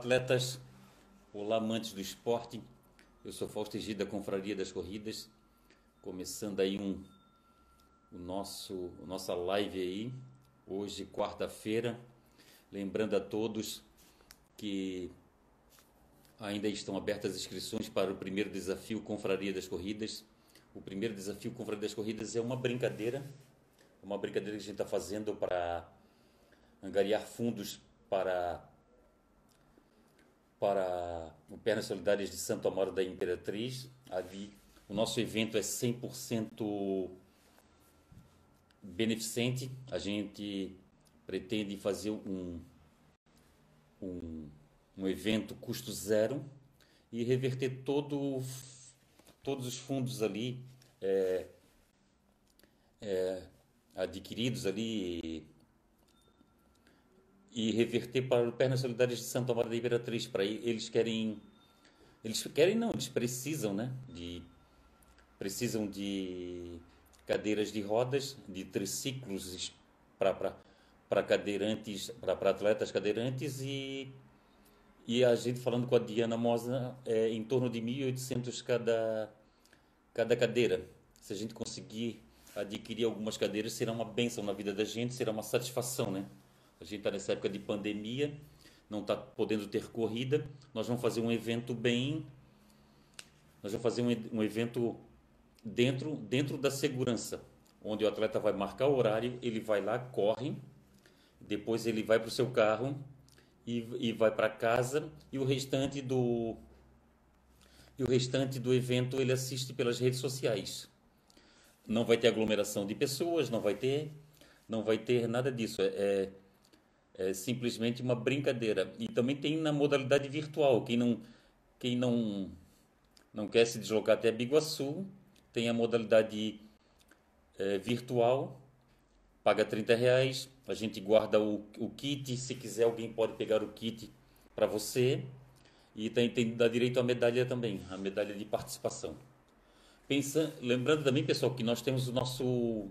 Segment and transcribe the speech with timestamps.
[0.00, 0.58] Atletas.
[1.30, 2.58] Olá, amantes do esporte.
[3.22, 5.28] Eu sou Fausto da Confraria das Corridas.
[6.00, 7.04] Começando aí um,
[8.10, 10.14] o nosso, a nossa live aí.
[10.66, 12.00] Hoje, quarta-feira.
[12.72, 13.82] Lembrando a todos
[14.56, 15.12] que
[16.38, 20.24] ainda estão abertas as inscrições para o primeiro desafio Confraria das Corridas.
[20.74, 23.30] O primeiro desafio Confraria das Corridas é uma brincadeira.
[24.02, 25.86] Uma brincadeira que a gente está fazendo para
[26.82, 28.66] angariar fundos para
[30.60, 33.90] para o Pernas Solidárias de Santo Amaro da Imperatriz.
[34.86, 37.10] O nosso evento é 100%
[38.82, 39.70] beneficente.
[39.90, 40.76] A gente
[41.26, 42.60] pretende fazer um,
[44.02, 44.48] um,
[44.98, 46.44] um evento custo zero
[47.10, 48.42] e reverter todo,
[49.42, 50.62] todos os fundos ali
[51.00, 51.46] é,
[53.00, 53.42] é,
[53.94, 55.46] adquiridos ali
[57.52, 60.26] e reverter para o Pernas Solidárias de Santa Amaro da Imperatriz.
[60.26, 61.40] Para eles querem,
[62.24, 63.92] eles querem não, eles precisam, né?
[64.08, 64.42] De
[65.38, 66.78] precisam de
[67.26, 69.72] cadeiras de rodas, de triciclos
[70.18, 70.54] para
[71.08, 74.12] para cadeirantes, para atletas cadeirantes e
[75.06, 79.32] e a gente falando com a Diana Mosa é em torno de 1.800 cada
[80.14, 80.86] cada cadeira.
[81.14, 82.22] Se a gente conseguir
[82.54, 86.26] adquirir algumas cadeiras, será uma benção na vida da gente, será uma satisfação, né?
[86.80, 88.34] A gente está nessa época de pandemia,
[88.88, 90.46] não está podendo ter corrida.
[90.72, 92.26] Nós vamos fazer um evento bem.
[93.62, 94.96] Nós vamos fazer um, um evento
[95.64, 97.44] dentro, dentro da segurança,
[97.82, 100.56] onde o atleta vai marcar o horário, ele vai lá, corre,
[101.40, 102.98] depois ele vai para o seu carro
[103.66, 106.56] e, e vai para casa e o restante do
[107.98, 110.88] e o restante do evento ele assiste pelas redes sociais.
[111.86, 114.10] Não vai ter aglomeração de pessoas, não vai ter
[114.68, 115.82] não vai ter nada disso.
[115.82, 116.30] É,
[117.20, 118.90] é simplesmente uma brincadeira.
[118.98, 120.82] E também tem na modalidade virtual.
[120.82, 121.20] Quem não,
[121.78, 122.50] quem não,
[123.32, 125.06] não quer se deslocar até Biguaçu,
[125.52, 126.58] tem a modalidade
[127.58, 128.58] é, virtual,
[129.44, 133.68] paga 30 reais, a gente guarda o, o kit, se quiser alguém pode pegar o
[133.68, 134.10] kit
[134.54, 135.22] para você.
[135.94, 139.14] E tem, tem dá direito à medalha também, a medalha de participação.
[140.08, 142.88] Pensa, lembrando também, pessoal, que nós temos o nosso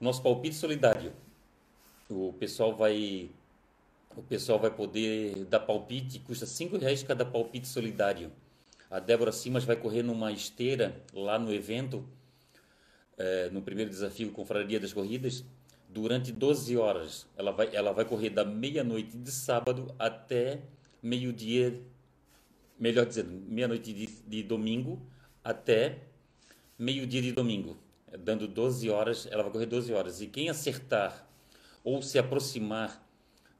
[0.00, 1.12] nosso palpite solidário
[2.14, 3.30] o pessoal vai
[4.16, 8.30] o pessoal vai poder dar palpite, custa cinco reais cada palpite solidário.
[8.88, 12.06] A Débora Simas vai correr numa esteira lá no evento,
[13.18, 15.44] é, no primeiro desafio Confraria das Corridas,
[15.88, 17.26] durante 12 horas.
[17.36, 20.62] Ela vai, ela vai correr da meia-noite de sábado até
[21.02, 21.80] meio-dia,
[22.78, 25.02] melhor dizendo, meia-noite de, de domingo
[25.42, 25.98] até
[26.78, 27.76] meio-dia de domingo.
[28.16, 30.20] Dando 12 horas, ela vai correr 12 horas.
[30.20, 31.28] E quem acertar
[31.84, 33.06] ou se aproximar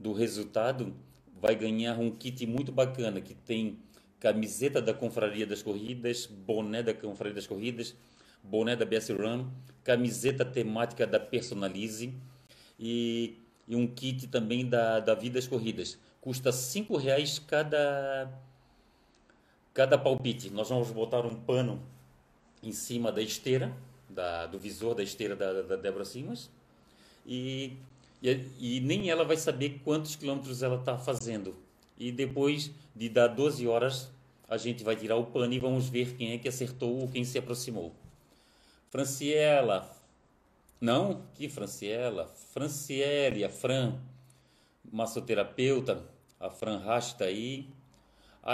[0.01, 0.97] do resultado,
[1.41, 3.79] vai ganhar um kit muito bacana que tem
[4.19, 7.95] camiseta da Confraria das Corridas, boné da Confraria das Corridas,
[8.43, 9.51] boné da BS Run,
[9.83, 12.15] camiseta temática da Personalize
[12.79, 15.99] e, e um kit também da, da Vidas Corridas.
[16.21, 18.33] Custa cinco reais cada,
[19.75, 20.49] cada palpite.
[20.49, 21.83] Nós vamos botar um pano
[22.63, 23.77] em cima da esteira,
[24.09, 26.51] da, do visor da esteira da, da Débora Simas
[27.27, 27.77] e
[28.25, 31.55] e, e nem ela vai saber quantos quilômetros ela está fazendo.
[31.99, 34.11] E depois de dar 12 horas,
[34.49, 37.23] a gente vai tirar o pano e vamos ver quem é que acertou ou quem
[37.23, 37.95] se aproximou.
[38.89, 39.95] Franciela.
[40.81, 41.23] Não?
[41.35, 42.27] Que Franciela?
[42.53, 43.99] Franciele, a Fran,
[44.91, 46.03] massoterapeuta.
[46.41, 47.69] A Fran Rasch está aí.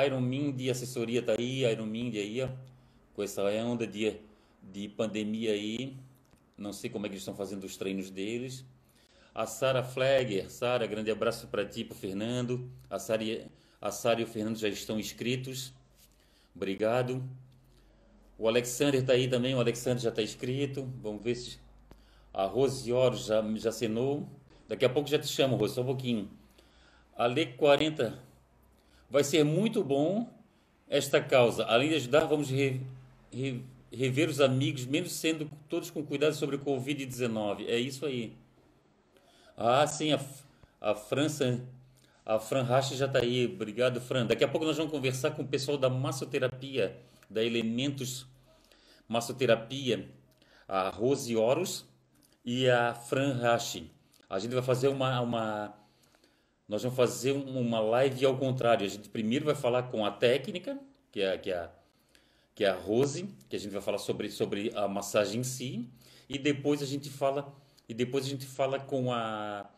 [0.05, 1.65] Iron Mind, assessoria está aí.
[1.65, 2.49] Iron Mind aí, ó.
[3.15, 4.17] Com essa onda de,
[4.63, 5.97] de pandemia aí.
[6.59, 8.65] Não sei como é que eles estão fazendo os treinos deles
[9.35, 10.51] a Sara Flegger.
[10.51, 12.71] Sara, grande abraço para ti, para o Fernando.
[12.89, 13.25] A Sara,
[13.81, 15.73] a Sara e o Fernando já estão inscritos.
[16.55, 17.23] Obrigado.
[18.39, 20.91] O Alexander está aí também, o Alexander já está inscrito.
[21.03, 21.59] Vamos ver se
[22.33, 24.27] a Rose Oro já, já assinou.
[24.67, 26.31] Daqui a pouco já te chamo, Rose, só um pouquinho.
[27.17, 28.19] A Lei 40.
[29.11, 30.27] Vai ser muito bom
[30.89, 31.65] esta causa.
[31.65, 32.81] Além de ajudar, vamos re,
[33.33, 33.63] re,
[33.93, 37.67] rever os amigos, mesmo sendo todos com cuidado sobre o Covid-19.
[37.69, 38.33] É isso aí.
[39.63, 40.21] Ah, sim, a,
[40.81, 41.63] a França,
[42.25, 43.45] a Fran Racha já está aí.
[43.45, 44.25] Obrigado, Fran.
[44.25, 46.99] Daqui a pouco nós vamos conversar com o pessoal da massoterapia,
[47.29, 48.27] da Elementos
[49.07, 50.09] Massoterapia,
[50.67, 51.85] a Rose Horus
[52.43, 53.91] e a Fran Rache.
[54.31, 55.75] A gente vai fazer uma, uma
[56.67, 58.87] nós vamos fazer uma live ao contrário.
[58.87, 60.81] A gente primeiro vai falar com a técnica,
[61.13, 61.69] que é, que é,
[62.55, 65.87] que é a Rose, que a gente vai falar sobre, sobre a massagem em si,
[66.31, 67.55] e depois a gente fala
[67.91, 69.69] e depois a gente fala com a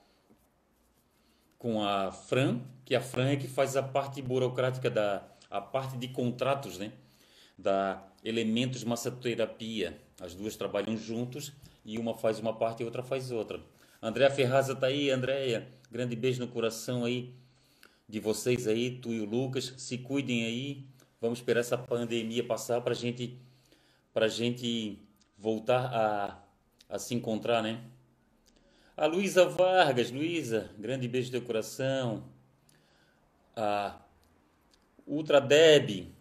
[1.56, 5.96] com a Fran, que a Fran é que faz a parte burocrática da a parte
[5.96, 6.92] de contratos, né?
[7.56, 9.98] Da Elementos Massoterapia.
[10.20, 11.52] As duas trabalham juntos
[11.86, 13.58] e uma faz uma parte e outra faz outra.
[14.02, 15.66] Andréa Ferraza tá aí, Andréia.
[15.90, 17.32] Grande beijo no coração aí
[18.06, 19.72] de vocês aí, tu e o Lucas.
[19.78, 20.86] Se cuidem aí.
[21.18, 23.40] Vamos esperar essa pandemia passar para gente,
[24.14, 24.98] a gente
[25.38, 26.44] voltar a,
[26.90, 27.82] a se encontrar, né?
[28.94, 32.24] A Luísa Vargas, Luísa, grande beijo teu coração.
[33.56, 33.98] A
[35.06, 36.12] Ultra Deb,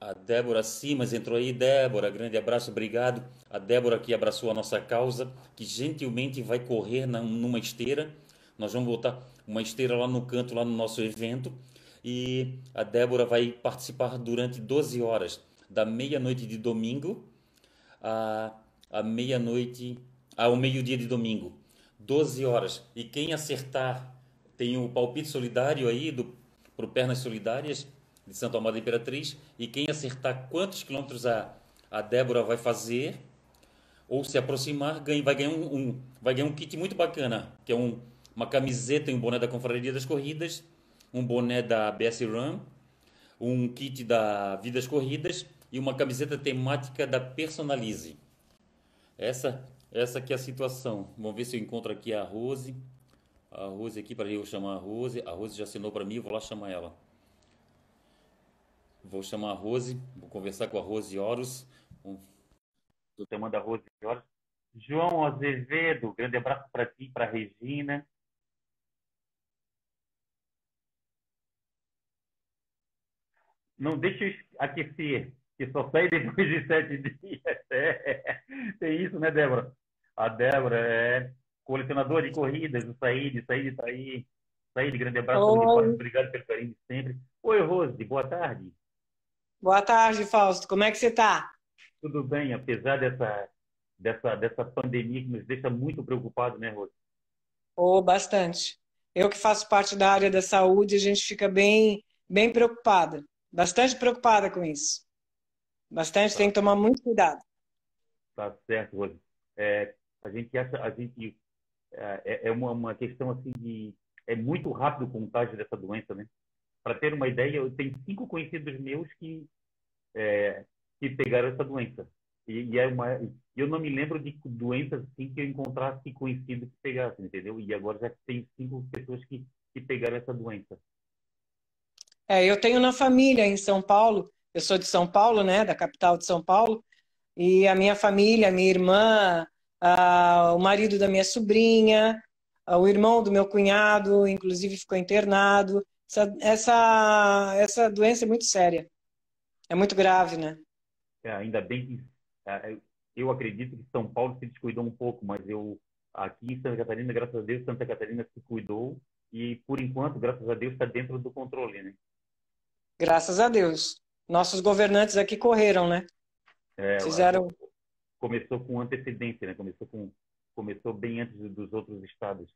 [0.00, 1.52] a Débora Simas entrou aí.
[1.52, 3.22] Débora, grande abraço, obrigado.
[3.48, 8.12] A Débora que abraçou a nossa causa, que gentilmente vai correr na, numa esteira.
[8.58, 11.52] Nós vamos botar uma esteira lá no canto, lá no nosso evento.
[12.04, 15.40] E a Débora vai participar durante 12 horas,
[15.70, 17.24] da meia-noite de domingo
[18.02, 18.52] à,
[18.90, 19.96] à meia-noite,
[20.36, 21.56] ao meio-dia de domingo.
[22.08, 22.82] 12 horas.
[22.96, 24.14] E quem acertar,
[24.56, 26.34] tem o palpite solidário aí do
[26.74, 27.86] para o Pernas Solidárias
[28.26, 29.36] de Santo Amado Imperatriz.
[29.58, 31.54] E quem acertar quantos quilômetros a,
[31.90, 33.16] a Débora vai fazer
[34.08, 37.72] ou se aproximar, ganha, vai, ganhar um, um, vai ganhar um kit muito bacana, que
[37.72, 37.98] é um,
[38.34, 40.64] uma camiseta e um boné da Confraria das Corridas,
[41.12, 42.60] um boné da BS Run,
[43.38, 48.16] um kit da Vidas Corridas e uma camiseta temática da Personalize.
[49.18, 51.14] Essa essa aqui é a situação.
[51.16, 52.76] Vamos ver se eu encontro aqui a Rose.
[53.50, 55.22] A Rose aqui para eu chamar a Rose.
[55.26, 56.96] A Rose já assinou para mim, vou lá chamar ela.
[59.02, 61.66] Vou chamar a Rose, vou conversar com a Rose Horus.
[63.16, 64.22] Do tema da Rose Horus.
[64.76, 68.06] João Azevedo, grande abraço para ti, para Regina.
[73.78, 77.42] Não deixa eu aquecer, que só sai depois de sete dias.
[77.70, 78.42] É,
[78.78, 79.74] tem isso, né, Débora?
[80.18, 81.32] A Débora é
[81.62, 84.26] colecionador de corridas, o Saíde, Saíde aí.
[84.74, 85.90] Saíde, grande abraço, Oi.
[85.90, 87.16] obrigado pelo carinho de sempre.
[87.40, 88.68] Oi, Rose, boa tarde.
[89.62, 90.66] Boa tarde, Fausto.
[90.66, 91.48] Como é que você está?
[92.02, 93.48] Tudo bem, apesar dessa,
[93.96, 96.92] dessa, dessa pandemia que nos deixa muito preocupados, né, Rose?
[97.76, 98.76] Oh, bastante.
[99.14, 103.24] Eu que faço parte da área da saúde, a gente fica bem, bem preocupada.
[103.52, 105.06] Bastante preocupada com isso.
[105.88, 106.38] Bastante, tá.
[106.38, 107.38] tem que tomar muito cuidado.
[108.34, 109.16] Tá certo, Rose.
[109.56, 111.36] É, a gente acha, a gente
[111.92, 113.94] é, é, é uma, uma questão assim de
[114.26, 116.26] é muito rápido o contágio dessa doença, né?
[116.82, 119.46] Para ter uma ideia, eu tenho cinco conhecidos meus que
[120.14, 120.64] é,
[121.00, 122.08] que pegaram essa doença
[122.46, 123.20] e, e, é uma
[123.56, 127.58] eu não me lembro de doenças assim que eu encontrasse conhecido que pegassem, entendeu?
[127.60, 130.78] E agora já tem cinco pessoas que que pegaram essa doença.
[132.26, 134.30] É, eu tenho na família em São Paulo.
[134.52, 135.64] Eu sou de São Paulo, né?
[135.64, 136.84] Da capital de São Paulo.
[137.36, 139.46] E a minha família, minha irmã,
[139.80, 142.20] ah, o marido da minha sobrinha,
[142.66, 145.84] ah, o irmão do meu cunhado, inclusive ficou internado.
[146.10, 148.88] Essa, essa, essa doença é muito séria.
[149.68, 150.56] É muito grave, né?
[151.22, 152.04] É, ainda bem que
[152.46, 152.76] é,
[153.14, 155.78] eu acredito que São Paulo se descuidou um pouco, mas eu
[156.14, 158.98] aqui em Santa Catarina, graças a Deus, Santa Catarina se cuidou
[159.32, 161.94] e por enquanto, graças a Deus, está dentro do controle, né?
[162.98, 164.00] Graças a Deus.
[164.28, 166.06] Nossos governantes aqui correram, né?
[166.76, 167.48] É, Fizeram
[168.18, 169.54] começou com antecedência, né?
[169.54, 170.10] Começou com
[170.54, 172.52] começou bem antes dos outros estados.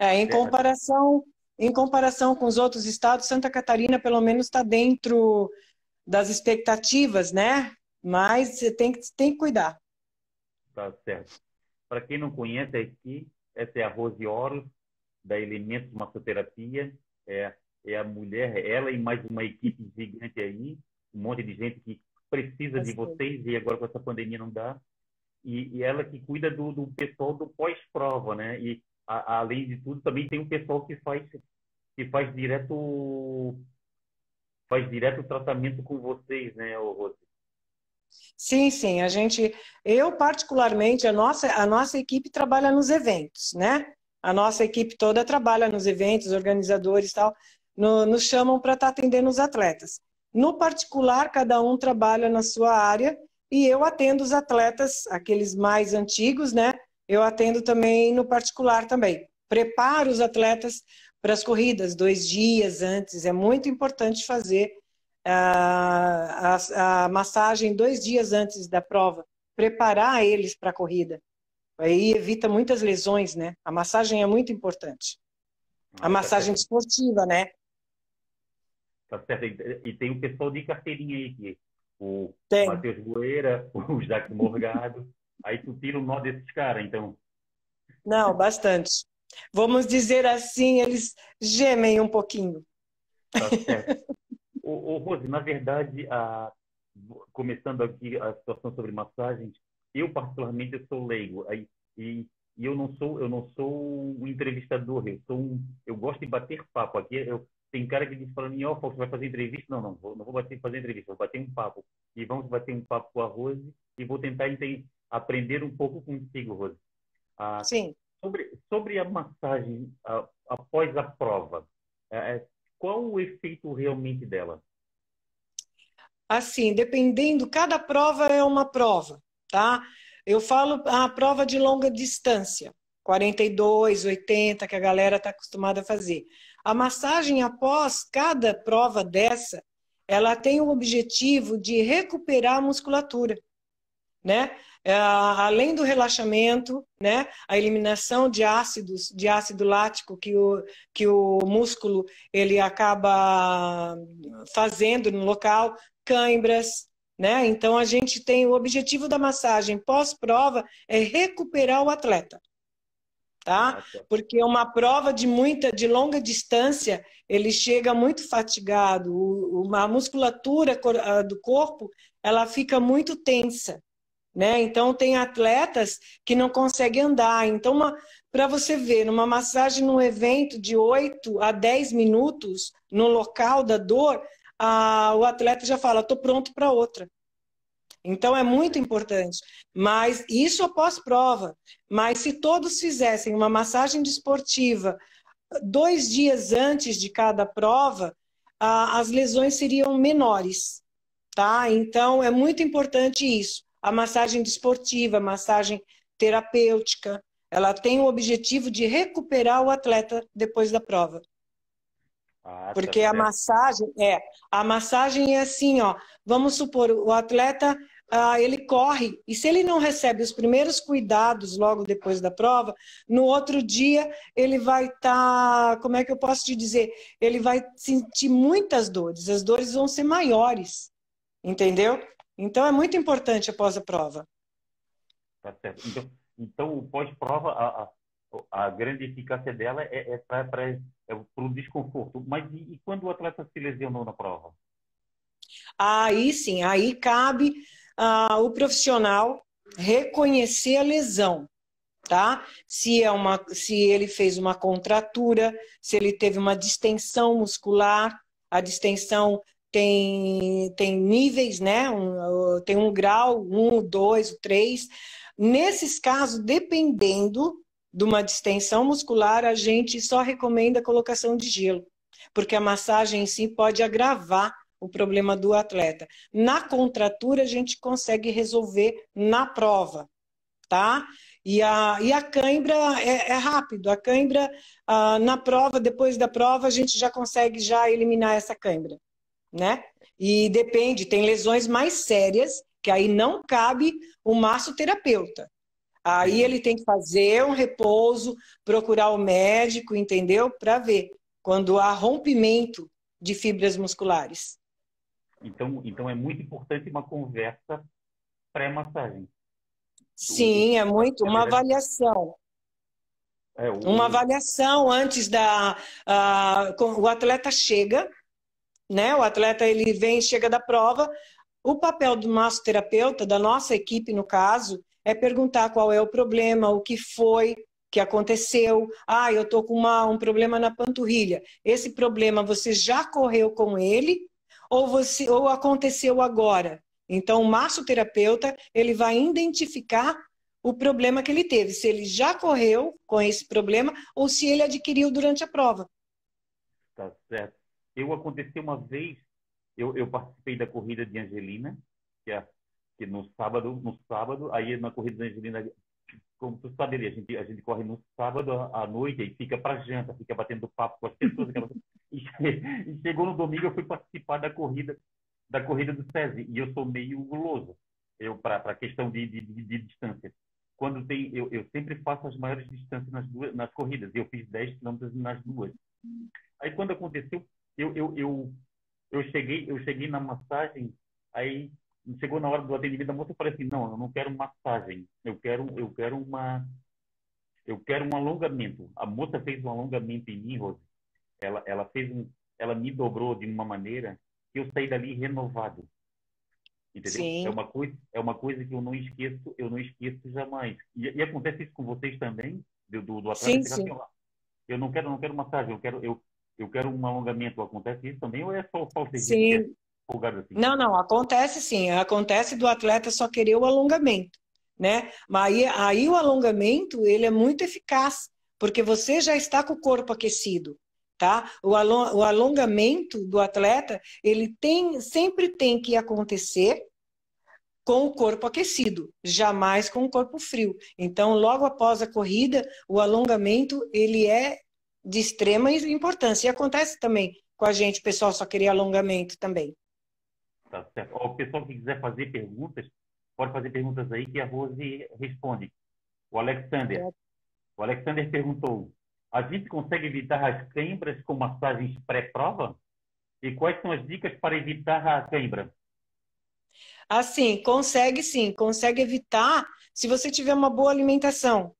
[0.00, 1.24] É, em comparação,
[1.56, 5.48] em comparação com os outros estados, Santa Catarina pelo menos está dentro
[6.04, 7.72] das expectativas, né?
[8.02, 9.80] Mas você tem que tem que cuidar.
[10.74, 11.40] Tá certo.
[11.88, 14.68] Para quem não conhece aqui, essa é a Rose Oro
[15.24, 16.92] da Elementos Massoterapia.
[17.26, 17.54] É,
[17.86, 20.76] é a mulher, ela e mais uma equipe gigante aí,
[21.14, 24.78] um monte de gente que precisa de vocês e agora com essa pandemia não dá.
[25.44, 28.60] E, e ela que cuida do, do pessoal do pós-prova, né?
[28.60, 31.22] E a, além de tudo, também tem um pessoal que faz
[31.94, 33.56] que faz direto
[34.68, 37.14] faz direto tratamento com vocês, né, Rose?
[38.36, 39.00] Sim, sim.
[39.00, 39.54] A gente,
[39.84, 43.86] eu particularmente, a nossa a nossa equipe trabalha nos eventos, né?
[44.22, 47.34] A nossa equipe toda trabalha nos eventos, organizadores, tal,
[47.76, 50.00] no, nos chamam para estar tá atendendo os atletas.
[50.36, 53.18] No particular, cada um trabalha na sua área
[53.50, 56.74] e eu atendo os atletas, aqueles mais antigos, né?
[57.08, 59.26] Eu atendo também no particular também.
[59.48, 60.82] Preparo os atletas
[61.22, 63.24] para as corridas dois dias antes.
[63.24, 64.70] É muito importante fazer
[65.24, 69.24] a, a, a massagem dois dias antes da prova.
[69.56, 71.18] Preparar eles para a corrida.
[71.78, 73.54] Aí evita muitas lesões, né?
[73.64, 75.18] A massagem é muito importante.
[75.94, 77.46] A ah, tá massagem esportiva, né?
[79.08, 79.44] Tá certo?
[79.86, 81.58] E tem o pessoal de carteirinha aí, que
[81.98, 82.34] o
[82.66, 85.08] Matheus Boeira, o Jacques Morgado.
[85.44, 87.16] aí tu tira o nó desses caras, então.
[88.04, 89.04] Não, bastante.
[89.52, 92.64] vamos dizer assim, eles gemem um pouquinho.
[93.30, 94.14] Tá certo.
[94.62, 96.52] ô, ô, Rose, na verdade, a,
[97.32, 99.56] começando aqui a situação sobre massagens,
[99.94, 104.26] eu particularmente eu sou leigo aí, e, e eu não sou eu não sou um
[104.26, 107.16] entrevistador, eu sou um, eu gosto de bater papo aqui.
[107.16, 109.66] Eu, tem cara que diz para mim, ó, oh, você vai fazer entrevista?
[109.68, 111.84] Não, não, vou, não vou bater, fazer entrevista, vou bater um papo.
[112.14, 116.00] E vamos bater um papo com a Rose e vou tentar entender, aprender um pouco
[116.02, 116.76] contigo, Rose.
[117.36, 117.94] Ah, Sim.
[118.22, 121.66] Sobre, sobre a massagem ah, após a prova,
[122.10, 122.46] é, é,
[122.78, 124.62] qual o efeito realmente dela?
[126.28, 129.82] Assim, dependendo, cada prova é uma prova, tá?
[130.24, 135.84] Eu falo a prova de longa distância, 42, 80, que a galera está acostumada a
[135.84, 136.24] fazer.
[136.66, 139.62] A massagem após cada prova dessa,
[140.08, 143.36] ela tem o objetivo de recuperar a musculatura,
[144.24, 144.50] né?
[144.82, 150.60] É, além do relaxamento, né, a eliminação de ácidos, de ácido lático que o,
[150.92, 153.96] que o músculo ele acaba
[154.52, 155.72] fazendo no local,
[156.04, 157.46] cãibras, né?
[157.46, 162.40] Então a gente tem o objetivo da massagem pós-prova é recuperar o atleta.
[163.46, 163.80] Tá?
[164.08, 169.12] Porque uma prova de muita, de longa distância, ele chega muito fatigado,
[169.72, 170.76] a musculatura
[171.22, 171.88] do corpo,
[172.20, 173.80] ela fica muito tensa,
[174.34, 174.60] né?
[174.60, 177.46] Então tem atletas que não conseguem andar.
[177.46, 177.94] Então,
[178.32, 183.78] para você ver, numa massagem num evento de 8 a 10 minutos, no local da
[183.78, 184.20] dor,
[184.58, 187.08] a, o atleta já fala, estou pronto para outra.
[188.06, 189.38] Então é muito importante.
[189.74, 191.56] Mas isso após prova.
[191.90, 194.96] Mas se todos fizessem uma massagem desportiva
[195.62, 198.16] dois dias antes de cada prova,
[198.58, 200.82] as lesões seriam menores.
[201.34, 201.70] Tá?
[201.70, 203.62] Então é muito importante isso.
[203.82, 205.82] A massagem desportiva, a massagem
[206.16, 211.20] terapêutica, ela tem o objetivo de recuperar o atleta depois da prova.
[212.42, 214.18] Ah, tá Porque tá a massagem é,
[214.50, 215.94] a massagem é assim, ó.
[216.24, 217.76] Vamos supor, o atleta
[218.10, 222.74] ah, ele corre, e se ele não recebe os primeiros cuidados logo depois da prova,
[223.08, 226.92] no outro dia ele vai estar, tá, como é que eu posso te dizer?
[227.20, 230.92] Ele vai sentir muitas dores, as dores vão ser maiores,
[231.42, 232.00] entendeu?
[232.38, 234.26] Então é muito importante após a prova.
[235.42, 235.88] Tá certo.
[235.88, 241.48] Então, então o pós-prova, a, a, a, grande eficácia dela é, é para é o
[241.48, 242.22] desconforto.
[242.26, 244.52] Mas e, e quando o atleta se lesionou na prova?
[245.78, 247.54] Aí sim, aí cabe
[247.96, 249.42] ah, o profissional
[249.76, 251.48] reconhecer a lesão,
[252.08, 252.44] tá?
[252.66, 258.18] Se é uma, se ele fez uma contratura, se ele teve uma distensão muscular,
[258.50, 261.90] a distensão tem, tem níveis, né?
[261.90, 264.88] Um, tem um grau, um, dois, três.
[265.36, 267.54] Nesses casos, dependendo
[267.92, 271.86] de uma distensão muscular, a gente só recomenda a colocação de gelo,
[272.32, 274.54] porque a massagem em si pode agravar
[274.86, 276.06] o problema do atleta.
[276.32, 280.08] Na contratura, a gente consegue resolver na prova,
[280.68, 281.06] tá?
[281.44, 283.88] E a, e a cãibra é, é rápido.
[283.90, 284.50] A cãibra,
[284.86, 288.98] ah, na prova, depois da prova, a gente já consegue já eliminar essa cãibra,
[289.52, 289.84] né?
[290.18, 293.92] E depende, tem lesões mais sérias, que aí não cabe
[294.24, 295.48] o massoterapeuta.
[296.02, 300.50] Aí ele tem que fazer um repouso, procurar o médico, entendeu?
[300.50, 301.10] Para ver
[301.42, 302.90] quando há rompimento
[303.20, 304.58] de fibras musculares.
[305.42, 307.84] Então, então é muito importante uma conversa
[308.52, 309.28] pré-massagem.
[310.14, 312.34] Sim, é muito uma avaliação.
[313.56, 313.80] É, o...
[313.80, 315.76] Uma avaliação antes da
[316.98, 318.10] o atleta chega,
[318.90, 319.14] né?
[319.14, 321.10] O atleta ele vem, chega da prova.
[321.62, 326.68] O papel do massoterapeuta, da nossa equipe no caso, é perguntar qual é o problema,
[326.68, 327.56] o que foi
[327.90, 328.88] que aconteceu.
[329.06, 331.42] Ah, eu tô com uma, um problema na panturrilha.
[331.64, 334.20] Esse problema você já correu com ele
[334.70, 336.82] ou, você, ou aconteceu agora.
[337.08, 340.16] Então, o massoterapeuta ele vai identificar
[340.62, 344.62] o problema que ele teve, se ele já correu com esse problema ou se ele
[344.62, 345.88] adquiriu durante a prova.
[346.96, 347.54] Tá certo.
[347.94, 349.16] Eu aconteceu uma vez,
[349.76, 351.78] eu, eu participei da corrida de Angelina,
[352.24, 352.44] que é
[352.98, 355.70] que no sábado, no sábado, aí na corrida de Angelina,
[356.38, 359.80] como tu sabe, a gente, a gente corre no sábado à noite e fica para
[359.84, 361.48] janta, fica batendo papo com as pessoas.
[362.12, 364.96] e, e chegou no domingo, eu fui participar da corrida
[365.48, 367.76] da corrida do SESI e eu sou meio guloso
[368.18, 370.32] eu para a questão de, de, de, de, distância.
[370.76, 374.10] Quando tem, eu, eu sempre faço as maiores distâncias nas duas nas corridas.
[374.14, 375.72] Eu fiz 10 quilômetros nas duas.
[376.60, 377.46] Aí quando aconteceu,
[377.76, 378.52] eu, eu, eu,
[379.10, 380.92] eu cheguei eu cheguei na massagem,
[381.34, 381.70] aí
[382.20, 385.06] chegou na hora do atendimento da moça, eu falei assim, não, eu não quero massagem,
[385.24, 386.66] eu quero, eu quero uma,
[387.66, 388.90] eu quero um alongamento.
[388.94, 390.80] A moça fez um alongamento em mim, Rose.
[391.40, 394.18] Ela, ela fez um, ela me dobrou de uma maneira
[394.52, 395.86] que eu saí dali renovado.
[396.94, 397.20] Entendeu?
[397.20, 397.46] Sim.
[397.46, 400.78] É uma coisa, é uma coisa que eu não esqueço, eu não esqueço jamais.
[400.94, 403.34] E, e acontece isso com vocês também, do, do, do.
[403.34, 403.82] Sim, sim.
[403.82, 404.00] Assim,
[404.68, 406.22] eu não quero, não quero massagem, eu quero, eu,
[406.58, 407.60] eu quero um alongamento.
[407.60, 409.76] Acontece isso também ou é só o Sim.
[410.50, 411.90] Não, não, acontece sim.
[411.90, 414.38] Acontece do atleta só querer o alongamento,
[414.78, 415.10] né?
[415.28, 419.80] Mas aí, aí o alongamento, ele é muito eficaz, porque você já está com o
[419.80, 420.76] corpo aquecido
[421.18, 421.50] tá?
[421.62, 426.82] O, o alongamento do atleta, ele tem, sempre tem que acontecer
[427.84, 430.76] com o corpo aquecido, jamais com o corpo frio.
[430.98, 434.58] Então, logo após a corrida, o alongamento, ele é
[435.04, 436.48] de extrema importância.
[436.48, 439.74] E acontece também com a gente, o pessoal só querer alongamento também.
[440.70, 441.14] Tá certo.
[441.14, 442.86] O pessoal que quiser fazer perguntas,
[443.36, 445.72] pode fazer perguntas aí que a Rose responde.
[446.30, 447.12] O Alexander.
[447.76, 448.90] O Alexander perguntou:
[449.30, 452.76] a gente consegue evitar as câimbras com massagens pré-prova?
[453.42, 455.72] E quais são as dicas para evitar a câimbra?
[457.08, 461.74] Assim, consegue sim, consegue evitar se você tiver uma boa alimentação.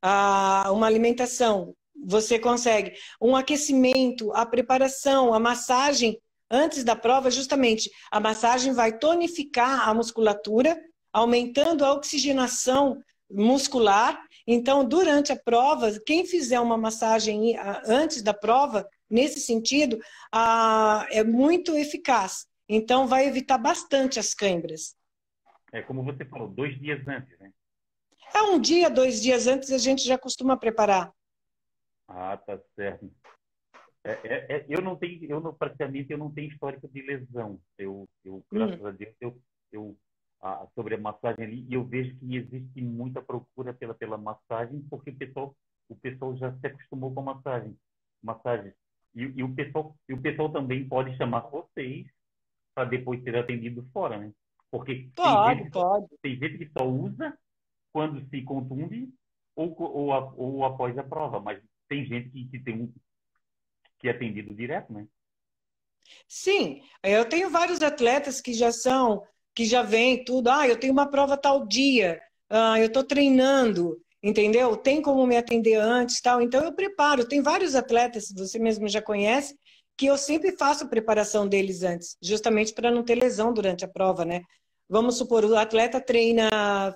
[0.00, 2.94] Ah, uma alimentação, você consegue.
[3.20, 6.18] Um aquecimento, a preparação, a massagem
[6.52, 10.78] antes da prova, justamente, a massagem vai tonificar a musculatura,
[11.12, 18.88] aumentando a oxigenação muscular então, durante a prova, quem fizer uma massagem antes da prova,
[19.08, 19.98] nesse sentido,
[21.10, 22.46] é muito eficaz.
[22.68, 24.96] Então, vai evitar bastante as câimbras.
[25.72, 27.50] É como você falou, dois dias antes, né?
[28.34, 31.12] É um dia, dois dias antes a gente já costuma preparar.
[32.08, 33.10] Ah, tá certo.
[34.04, 37.60] É, é, é, eu não tenho, eu não, praticamente eu não tenho histórico de lesão.
[37.78, 38.86] Eu, eu graças hum.
[38.86, 39.96] a Deus, eu, eu
[40.42, 44.84] a, sobre a massagem ali e eu vejo que existe muita procura pela pela massagem
[44.90, 45.56] porque o pessoal
[45.88, 47.78] o pessoal já se acostumou com a massagem
[48.22, 48.72] massagem
[49.14, 52.06] e, e o pessoal e o pessoal também pode chamar vocês
[52.74, 54.32] para depois ser atendido fora né
[54.70, 56.06] porque pode, tem, gente, pode.
[56.20, 57.38] tem gente que só usa
[57.92, 59.08] quando se contunde
[59.54, 62.92] ou, ou, ou após a prova mas tem gente que, que tem um
[64.02, 65.06] que é atendido direto né
[66.28, 69.22] Sim, eu tenho vários atletas que já são
[69.54, 73.98] que já vem tudo, ah, eu tenho uma prova tal dia, ah, eu estou treinando,
[74.22, 74.76] entendeu?
[74.76, 76.40] Tem como me atender antes, tal.
[76.40, 77.26] Então eu preparo.
[77.26, 79.54] Tem vários atletas, você mesmo já conhece,
[79.96, 84.24] que eu sempre faço preparação deles antes, justamente para não ter lesão durante a prova,
[84.24, 84.42] né?
[84.88, 86.48] Vamos supor, o atleta treina,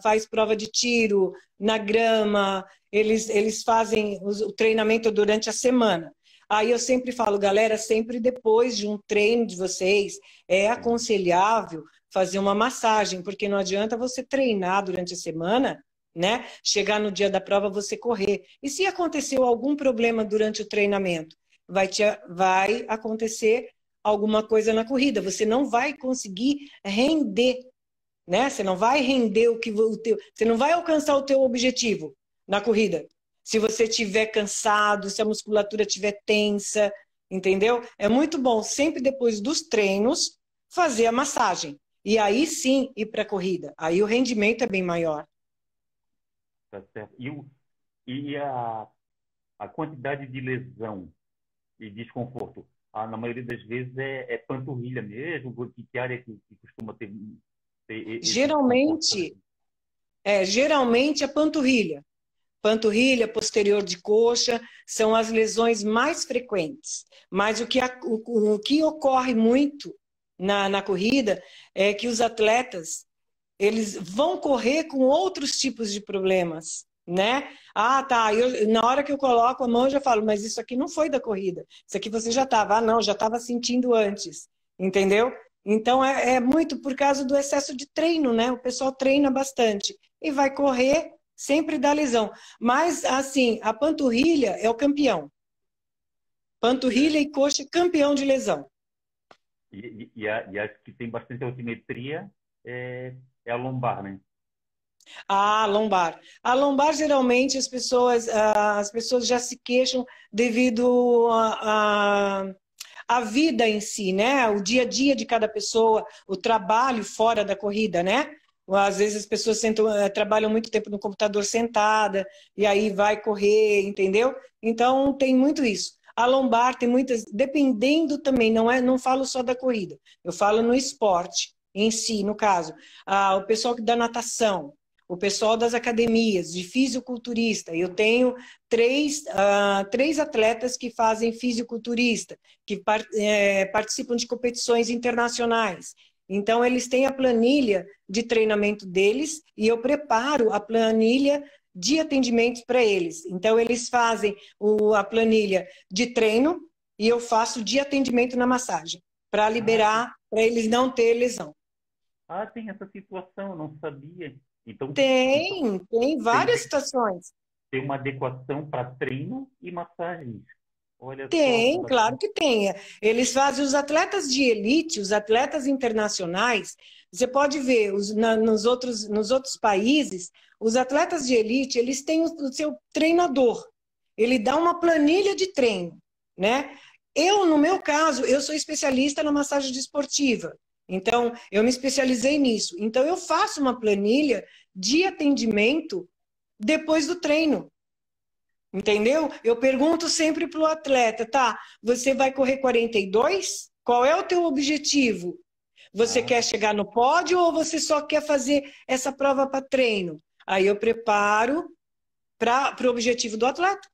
[0.03, 6.12] faz prova de tiro na grama, eles, eles fazem o treinamento durante a semana.
[6.48, 10.14] Aí eu sempre falo, galera, sempre depois de um treino de vocês,
[10.46, 11.82] é aconselhável
[12.12, 16.46] fazer uma massagem, porque não adianta você treinar durante a semana, né?
[16.64, 18.44] Chegar no dia da prova você correr.
[18.62, 21.37] E se aconteceu algum problema durante o treinamento,
[21.68, 23.68] vai te, vai acontecer
[24.02, 25.20] alguma coisa na corrida.
[25.20, 27.59] Você não vai conseguir render,
[28.26, 28.48] né?
[28.48, 32.16] Você não vai render o que o teu, você não vai alcançar o teu objetivo
[32.46, 33.04] na corrida.
[33.46, 36.92] Se você estiver cansado, se a musculatura estiver tensa,
[37.30, 37.80] entendeu?
[37.96, 40.37] É muito bom sempre depois dos treinos
[40.68, 41.78] fazer a massagem.
[42.04, 43.72] E aí sim ir para a corrida.
[43.78, 45.24] Aí o rendimento é bem maior.
[46.72, 47.14] Tá certo.
[47.20, 47.48] E, o,
[48.04, 48.88] e a,
[49.61, 51.09] a quantidade de lesão
[51.78, 52.66] e desconforto?
[52.92, 55.54] Ah, na maioria das vezes é, é panturrilha mesmo?
[55.70, 57.12] Que, que área que, que costuma ter?
[57.87, 59.37] ter geralmente,
[60.24, 62.04] é, geralmente a panturrilha.
[62.66, 67.05] Panturrilha, posterior de coxa, são as lesões mais frequentes.
[67.31, 69.94] Mas o que, o, o que ocorre muito
[70.37, 71.40] na, na corrida
[71.72, 73.07] é que os atletas
[73.57, 77.48] eles vão correr com outros tipos de problemas, né?
[77.72, 78.35] Ah, tá.
[78.35, 80.88] Eu, na hora que eu coloco a mão, eu já falo, mas isso aqui não
[80.88, 81.64] foi da corrida.
[81.87, 82.79] Isso aqui você já estava.
[82.79, 84.48] Ah, não, já estava sentindo antes.
[84.76, 85.33] Entendeu?
[85.64, 88.50] Então é, é, muito por causa do excesso de treino, né?
[88.50, 92.33] O pessoal treina bastante e vai correr, sempre dá lesão.
[92.59, 95.31] Mas, assim, a panturrilha é o campeão.
[96.61, 98.68] Panturrilha e coxa, campeão de lesão.
[99.70, 102.31] E, e, a, e que tem bastante altimetria
[102.64, 104.18] é, é a lombar, né?
[105.29, 106.20] A lombar.
[106.42, 112.55] A lombar, geralmente, as pessoas, as pessoas já se queixam devido a, a,
[113.07, 114.49] a, vida em si, né?
[114.49, 118.35] O dia a dia de cada pessoa, o trabalho fora da corrida, né?
[118.68, 122.26] Às vezes as pessoas sentam, eh, trabalham muito tempo no computador sentada,
[122.57, 124.35] e aí vai correr, entendeu?
[124.62, 125.92] Então, tem muito isso.
[126.16, 130.62] A lombar tem muitas, dependendo também, não é, não falo só da corrida, eu falo
[130.62, 132.72] no esporte em si, no caso.
[133.07, 134.72] Ah, o pessoal da natação,
[135.09, 137.74] o pessoal das academias, de fisiculturista.
[137.74, 138.35] Eu tenho
[138.68, 145.94] três, uh, três atletas que fazem fisiculturista, que par, é, participam de competições internacionais.
[146.28, 152.62] Então, eles têm a planilha de treinamento deles e eu preparo a planilha de atendimentos
[152.64, 153.24] para eles.
[153.26, 156.60] Então, eles fazem o, a planilha de treino
[156.98, 161.54] e eu faço de atendimento na massagem, para liberar, para eles não ter lesão.
[162.26, 164.34] Ah, tem essa situação, não sabia.
[164.66, 167.32] Então, tem, tem várias tem, situações.
[167.70, 170.42] Tem uma adequação para treino e massagens.
[171.07, 172.75] Olha tem, só, claro que tem.
[173.01, 176.77] Eles fazem os atletas de elite, os atletas internacionais.
[177.12, 182.03] Você pode ver os, na, nos, outros, nos outros países, os atletas de elite, eles
[182.03, 183.64] têm o, o seu treinador.
[184.16, 185.97] Ele dá uma planilha de treino,
[186.37, 186.77] né?
[187.14, 190.59] Eu, no meu caso, eu sou especialista na massagem desportiva.
[190.88, 192.75] Então, eu me especializei nisso.
[192.81, 196.09] Então, eu faço uma planilha de atendimento
[196.59, 197.71] depois do treino.
[198.76, 199.30] Entendeu?
[199.42, 201.58] Eu pergunto sempre para o atleta, tá?
[201.82, 203.70] Você vai correr 42?
[203.82, 205.38] Qual é o teu objetivo?
[205.94, 206.24] Você ah.
[206.24, 210.20] quer chegar no pódio ou você só quer fazer essa prova para treino?
[210.46, 211.68] Aí eu preparo
[212.38, 213.88] para o objetivo do atleta.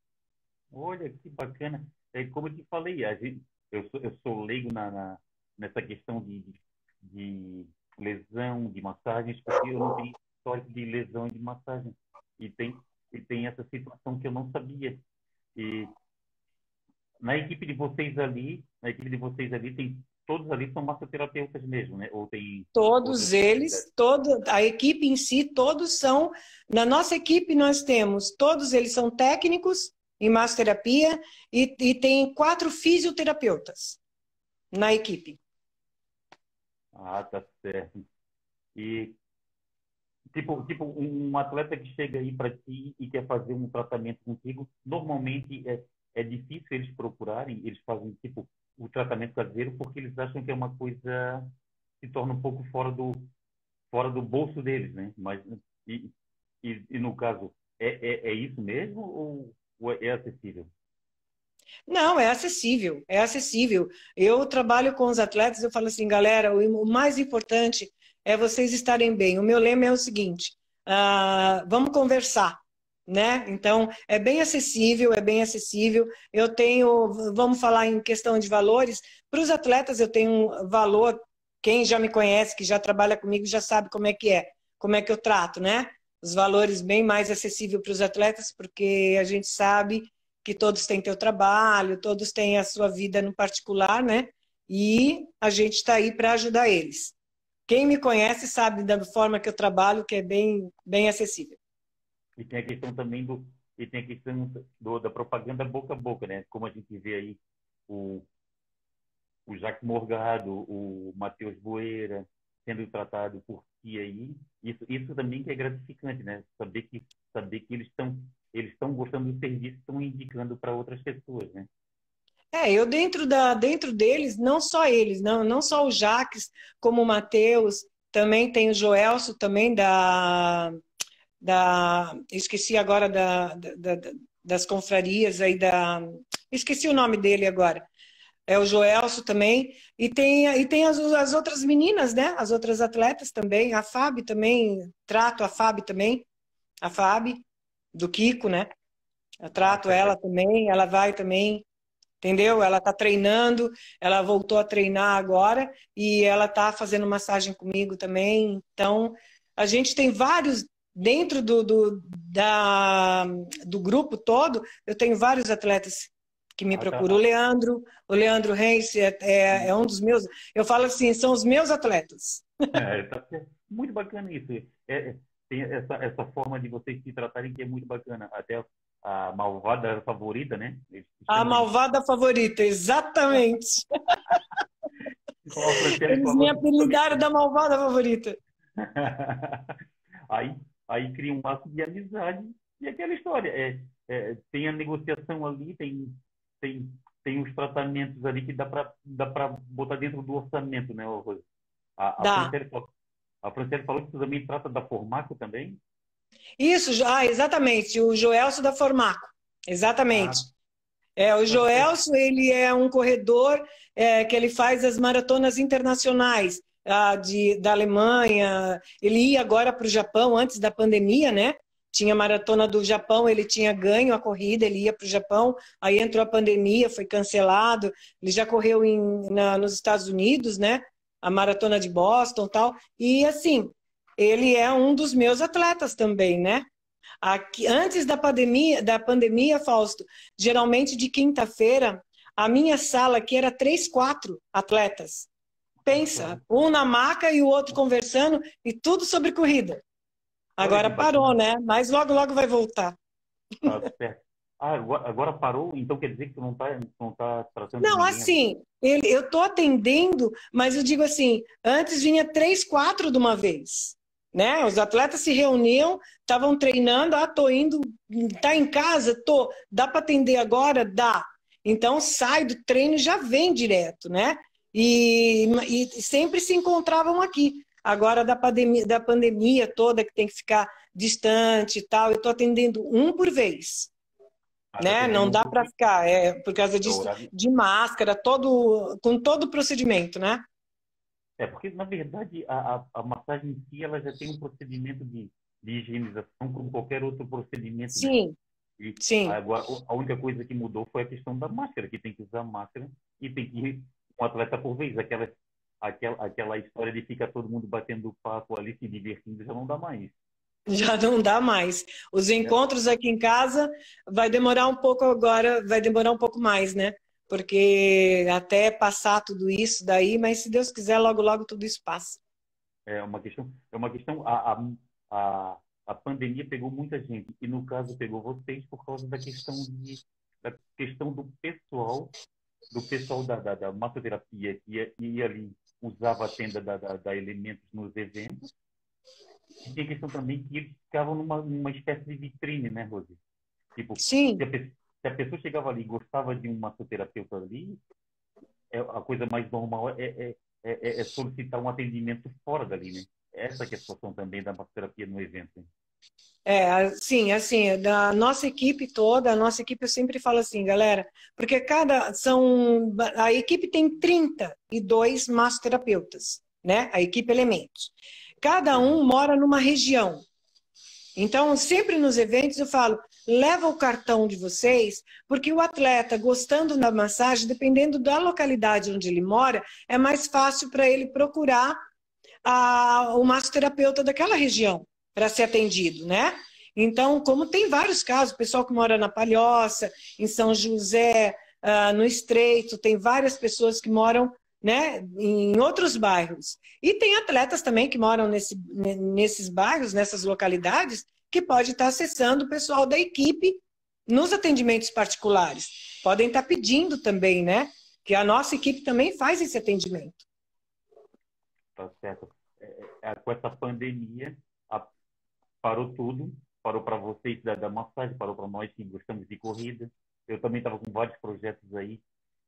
[0.72, 1.84] Olha que bacana.
[2.12, 3.40] É como eu te falei, a gente,
[3.70, 5.18] eu, sou, eu sou leigo na, na
[5.56, 6.60] nessa questão de, de
[7.02, 7.66] de
[7.98, 11.94] lesão de massagens, porque eu não tenho histórico de lesão de massagem.
[12.38, 12.76] E tem,
[13.12, 14.98] e tem essa situação que eu não sabia.
[15.56, 15.86] E
[17.20, 21.62] na equipe de vocês ali, na equipe de vocês ali, tem todos ali são massoterapeutas
[21.62, 22.08] mesmo, né?
[22.12, 26.30] Ou tem todos eles, todo a equipe em si, todos são.
[26.68, 31.20] Na nossa equipe nós temos todos eles são técnicos em massoterapia
[31.52, 34.00] e, e tem quatro fisioterapeutas
[34.70, 35.38] na equipe.
[36.92, 38.04] Ah, tá certo.
[38.76, 39.14] E
[40.32, 44.68] tipo, tipo um atleta que chega aí para ti e quer fazer um tratamento contigo,
[44.84, 45.82] normalmente é,
[46.14, 50.54] é difícil eles procurarem, eles fazem tipo o tratamento caseiro porque eles acham que é
[50.54, 51.44] uma coisa
[52.00, 53.12] se torna um pouco fora do
[53.90, 55.12] fora do bolso deles, né?
[55.16, 55.40] Mas
[55.86, 56.10] e,
[56.64, 60.66] e, e no caso é, é, é, isso mesmo ou, ou é acessível?
[61.86, 63.88] Não, é acessível, é acessível.
[64.16, 67.90] Eu trabalho com os atletas, eu falo assim, galera, o mais importante
[68.24, 69.38] é vocês estarem bem.
[69.38, 70.52] O meu lema é o seguinte:
[70.88, 72.58] uh, vamos conversar,
[73.06, 73.44] né?
[73.48, 76.06] Então, é bem acessível, é bem acessível.
[76.32, 81.20] Eu tenho, vamos falar em questão de valores, para os atletas eu tenho um valor,
[81.62, 84.46] quem já me conhece, que já trabalha comigo, já sabe como é que é,
[84.78, 85.88] como é que eu trato, né?
[86.22, 90.02] Os valores bem mais acessíveis para os atletas, porque a gente sabe
[90.44, 94.28] que todos têm seu trabalho, todos têm a sua vida no particular, né?
[94.68, 97.12] E a gente está aí para ajudar eles.
[97.72, 101.56] Quem me conhece sabe da forma que eu trabalho, que é bem, bem acessível.
[102.36, 103.46] E tem a questão também do
[103.78, 106.44] e tem a questão do, da propaganda boca a boca, né?
[106.50, 107.38] Como a gente vê aí
[107.88, 108.22] o
[109.46, 112.28] o Jacques Morgado, o Matheus Boeira
[112.66, 116.44] sendo tratado por ti aí, isso, isso também que é gratificante, né?
[116.58, 121.00] Saber que saber que eles estão eles estão gostando do serviço, estão indicando para outras
[121.00, 121.66] pessoas, né?
[122.52, 127.00] É, eu dentro da dentro deles, não só eles, não, não só o Jaques, como
[127.02, 130.70] o Matheus, também tem o Joelso também da
[131.40, 134.10] da esqueci agora da, da, da,
[134.44, 136.00] das confrarias aí da
[136.50, 137.86] esqueci o nome dele agora.
[138.46, 142.34] É o Joelso também e tem e tem as, as outras meninas, né?
[142.38, 146.26] As outras atletas também, a Fábio também, trato a Fábio também,
[146.80, 147.36] a Fábio
[147.94, 148.68] do Kiko, né?
[149.40, 151.64] Eu trato ela também, ela vai também,
[152.22, 152.62] entendeu?
[152.62, 153.68] Ela tá treinando,
[154.00, 158.62] ela voltou a treinar agora e ela tá fazendo massagem comigo também.
[158.72, 159.12] Então,
[159.56, 163.26] a gente tem vários dentro do, do, da,
[163.66, 166.10] do grupo todo, eu tenho vários atletas
[166.56, 166.90] que me ah, tá.
[166.90, 167.14] procuram.
[167.14, 167.14] Tá.
[167.14, 170.24] O Leandro, o Leandro Reis é, é, é, um dos meus.
[170.54, 172.44] Eu falo assim, são os meus atletas.
[172.72, 173.26] É, tá
[173.68, 174.52] muito bacana isso.
[174.52, 175.16] É, é
[175.48, 178.30] tem essa, essa forma de vocês se tratarem que é muito bacana.
[178.32, 178.64] Até
[179.02, 180.78] a malvada favorita, né?
[181.26, 182.06] A malvada de...
[182.06, 183.84] favorita, exatamente.
[186.00, 188.36] Eles me apelidaram da malvada favorita.
[190.28, 190.54] aí,
[190.88, 192.48] aí cria um laço de amizade
[192.80, 193.50] e aquela história.
[193.50, 196.14] É, é, tem a negociação ali, tem,
[196.60, 196.88] tem,
[197.24, 199.26] tem os tratamentos ali que dá para dá
[199.68, 201.42] botar dentro do orçamento, né, Rose?
[201.96, 202.50] A, a dá.
[203.42, 205.76] A Franciele falou que você também trata da Formaco também?
[206.58, 208.00] Isso, ah, exatamente.
[208.00, 209.26] O Joelso da Formaco.
[209.66, 210.38] Exatamente.
[210.38, 210.52] Ah.
[211.14, 213.62] É, o Joelso, ele é um corredor
[213.94, 216.60] é, que ele faz as maratonas internacionais.
[216.86, 221.54] ah, de, da Alemanha, ele ia agora para o Japão antes da pandemia, né?
[221.92, 225.98] Tinha maratona do Japão, ele tinha ganho a corrida, ele ia para o Japão, aí
[225.98, 227.92] entrou a pandemia, foi cancelado.
[228.20, 228.98] Ele já correu em,
[229.30, 230.80] na, nos Estados Unidos, né?
[231.20, 232.74] A maratona de Boston tal.
[232.98, 233.70] E assim,
[234.16, 236.64] ele é um dos meus atletas também, né?
[237.20, 240.04] Aqui, antes da pandemia, da pandemia, Fausto,
[240.38, 242.02] geralmente de quinta-feira,
[242.36, 245.28] a minha sala aqui era três, quatro atletas.
[245.84, 249.82] Pensa, um na maca e o outro conversando e tudo sobre corrida.
[250.56, 251.56] Agora parou, né?
[251.64, 252.96] Mas logo, logo vai voltar.
[253.60, 254.16] Tá.
[254.60, 255.72] Ah, agora parou?
[255.74, 259.40] Então quer dizer que tu não está não tá tratando Não, assim, ele, eu estou
[259.40, 263.96] atendendo, mas eu digo assim, antes vinha três, quatro de uma vez.
[264.32, 264.64] Né?
[264.64, 267.80] Os atletas se reuniam, estavam treinando, ah, tô indo,
[268.40, 270.84] tá em casa, tô, dá para atender agora?
[270.84, 271.24] Dá.
[271.64, 274.36] Então sai do treino e já vem direto, né?
[274.74, 277.62] E, e sempre se encontravam aqui.
[277.84, 282.30] Agora, da pandemia, da pandemia toda, que tem que ficar distante e tal, eu estou
[282.30, 283.90] atendendo um por vez.
[284.72, 285.08] Ah, né?
[285.08, 290.18] Não dá para ficar, é, por causa disso, de máscara, todo, com todo o procedimento,
[290.18, 290.42] né?
[291.42, 295.04] É, porque, na verdade, a, a, a, massagem em si, ela já tem um procedimento
[295.04, 295.28] de,
[295.60, 297.80] de higienização como qualquer outro procedimento.
[297.80, 297.88] Né?
[297.88, 298.36] Sim?
[298.78, 299.28] E Sim.
[299.28, 302.44] Agora, a única coisa que mudou foi a questão da máscara, que tem que usar
[302.44, 302.88] máscara
[303.20, 303.82] e tem que ir
[304.20, 304.96] um atleta por vez.
[304.96, 305.28] Aquela,
[305.80, 309.76] aquela, aquela história de ficar todo mundo batendo papo ali, se divertindo, já não dá
[309.76, 310.12] mais.
[310.68, 311.84] Já não dá mais.
[312.12, 312.34] Os é.
[312.34, 313.68] encontros aqui em casa
[314.06, 316.92] vai demorar um pouco agora, vai demorar um pouco mais, né?
[317.32, 322.20] Porque até passar tudo isso daí, mas se Deus quiser, logo, logo tudo isso passa.
[322.84, 324.52] É uma questão, é uma questão, a,
[325.10, 329.54] a, a, pandemia pegou muita gente, e no caso pegou vocês por causa da questão
[329.54, 330.04] de,
[330.42, 332.10] da questão do pessoal
[332.70, 336.96] do pessoal da, da, da massoterapia que ia, ia, ali, usava a tenda da, da,
[336.98, 338.54] da Elementos nos eventos.
[339.66, 343.16] E tem questão também que eles ficavam numa, numa espécie de vitrine, né, Rose?
[343.74, 344.36] Tipo, Sim.
[344.36, 344.46] Se a,
[345.02, 347.76] se a pessoa chegava ali e gostava de um massoterapeuta ali,
[348.70, 353.04] é, a coisa mais normal é, é, é, é, solicitar um atendimento fora dali, né?
[353.34, 355.64] Essa que é a situação também da massoterapia no evento.
[356.44, 361.06] É, sim, assim, da nossa equipe toda, a nossa equipe eu sempre falo assim, galera,
[361.36, 366.90] porque cada são a equipe tem 32 massoterapeutas, né?
[366.92, 367.92] A equipe Elementos.
[368.40, 370.20] Cada um mora numa região.
[371.16, 376.76] Então, sempre nos eventos eu falo, leva o cartão de vocês, porque o atleta gostando
[376.76, 381.76] da massagem, dependendo da localidade onde ele mora, é mais fácil para ele procurar
[382.44, 386.34] a, o massoterapeuta daquela região para ser atendido, né?
[386.74, 392.04] Então, como tem vários casos, pessoal que mora na Palhoça, em São José, uh, no
[392.04, 394.32] Estreito, tem várias pessoas que moram
[394.62, 396.56] né, em outros bairros.
[396.82, 402.44] E tem atletas também que moram nesse, nesses bairros, nessas localidades, que pode estar acessando
[402.44, 403.58] o pessoal da equipe
[404.06, 406.00] nos atendimentos particulares.
[406.04, 407.72] Podem estar pedindo também, né?
[408.04, 410.26] Que a nossa equipe também faz esse atendimento.
[411.74, 412.28] Tá certo.
[412.60, 414.36] É, é, com essa pandemia,
[415.62, 419.90] parou tudo, parou para vocês da, da massagem, parou para nós que gostamos de corrida.
[420.28, 422.00] Eu também estava com vários projetos aí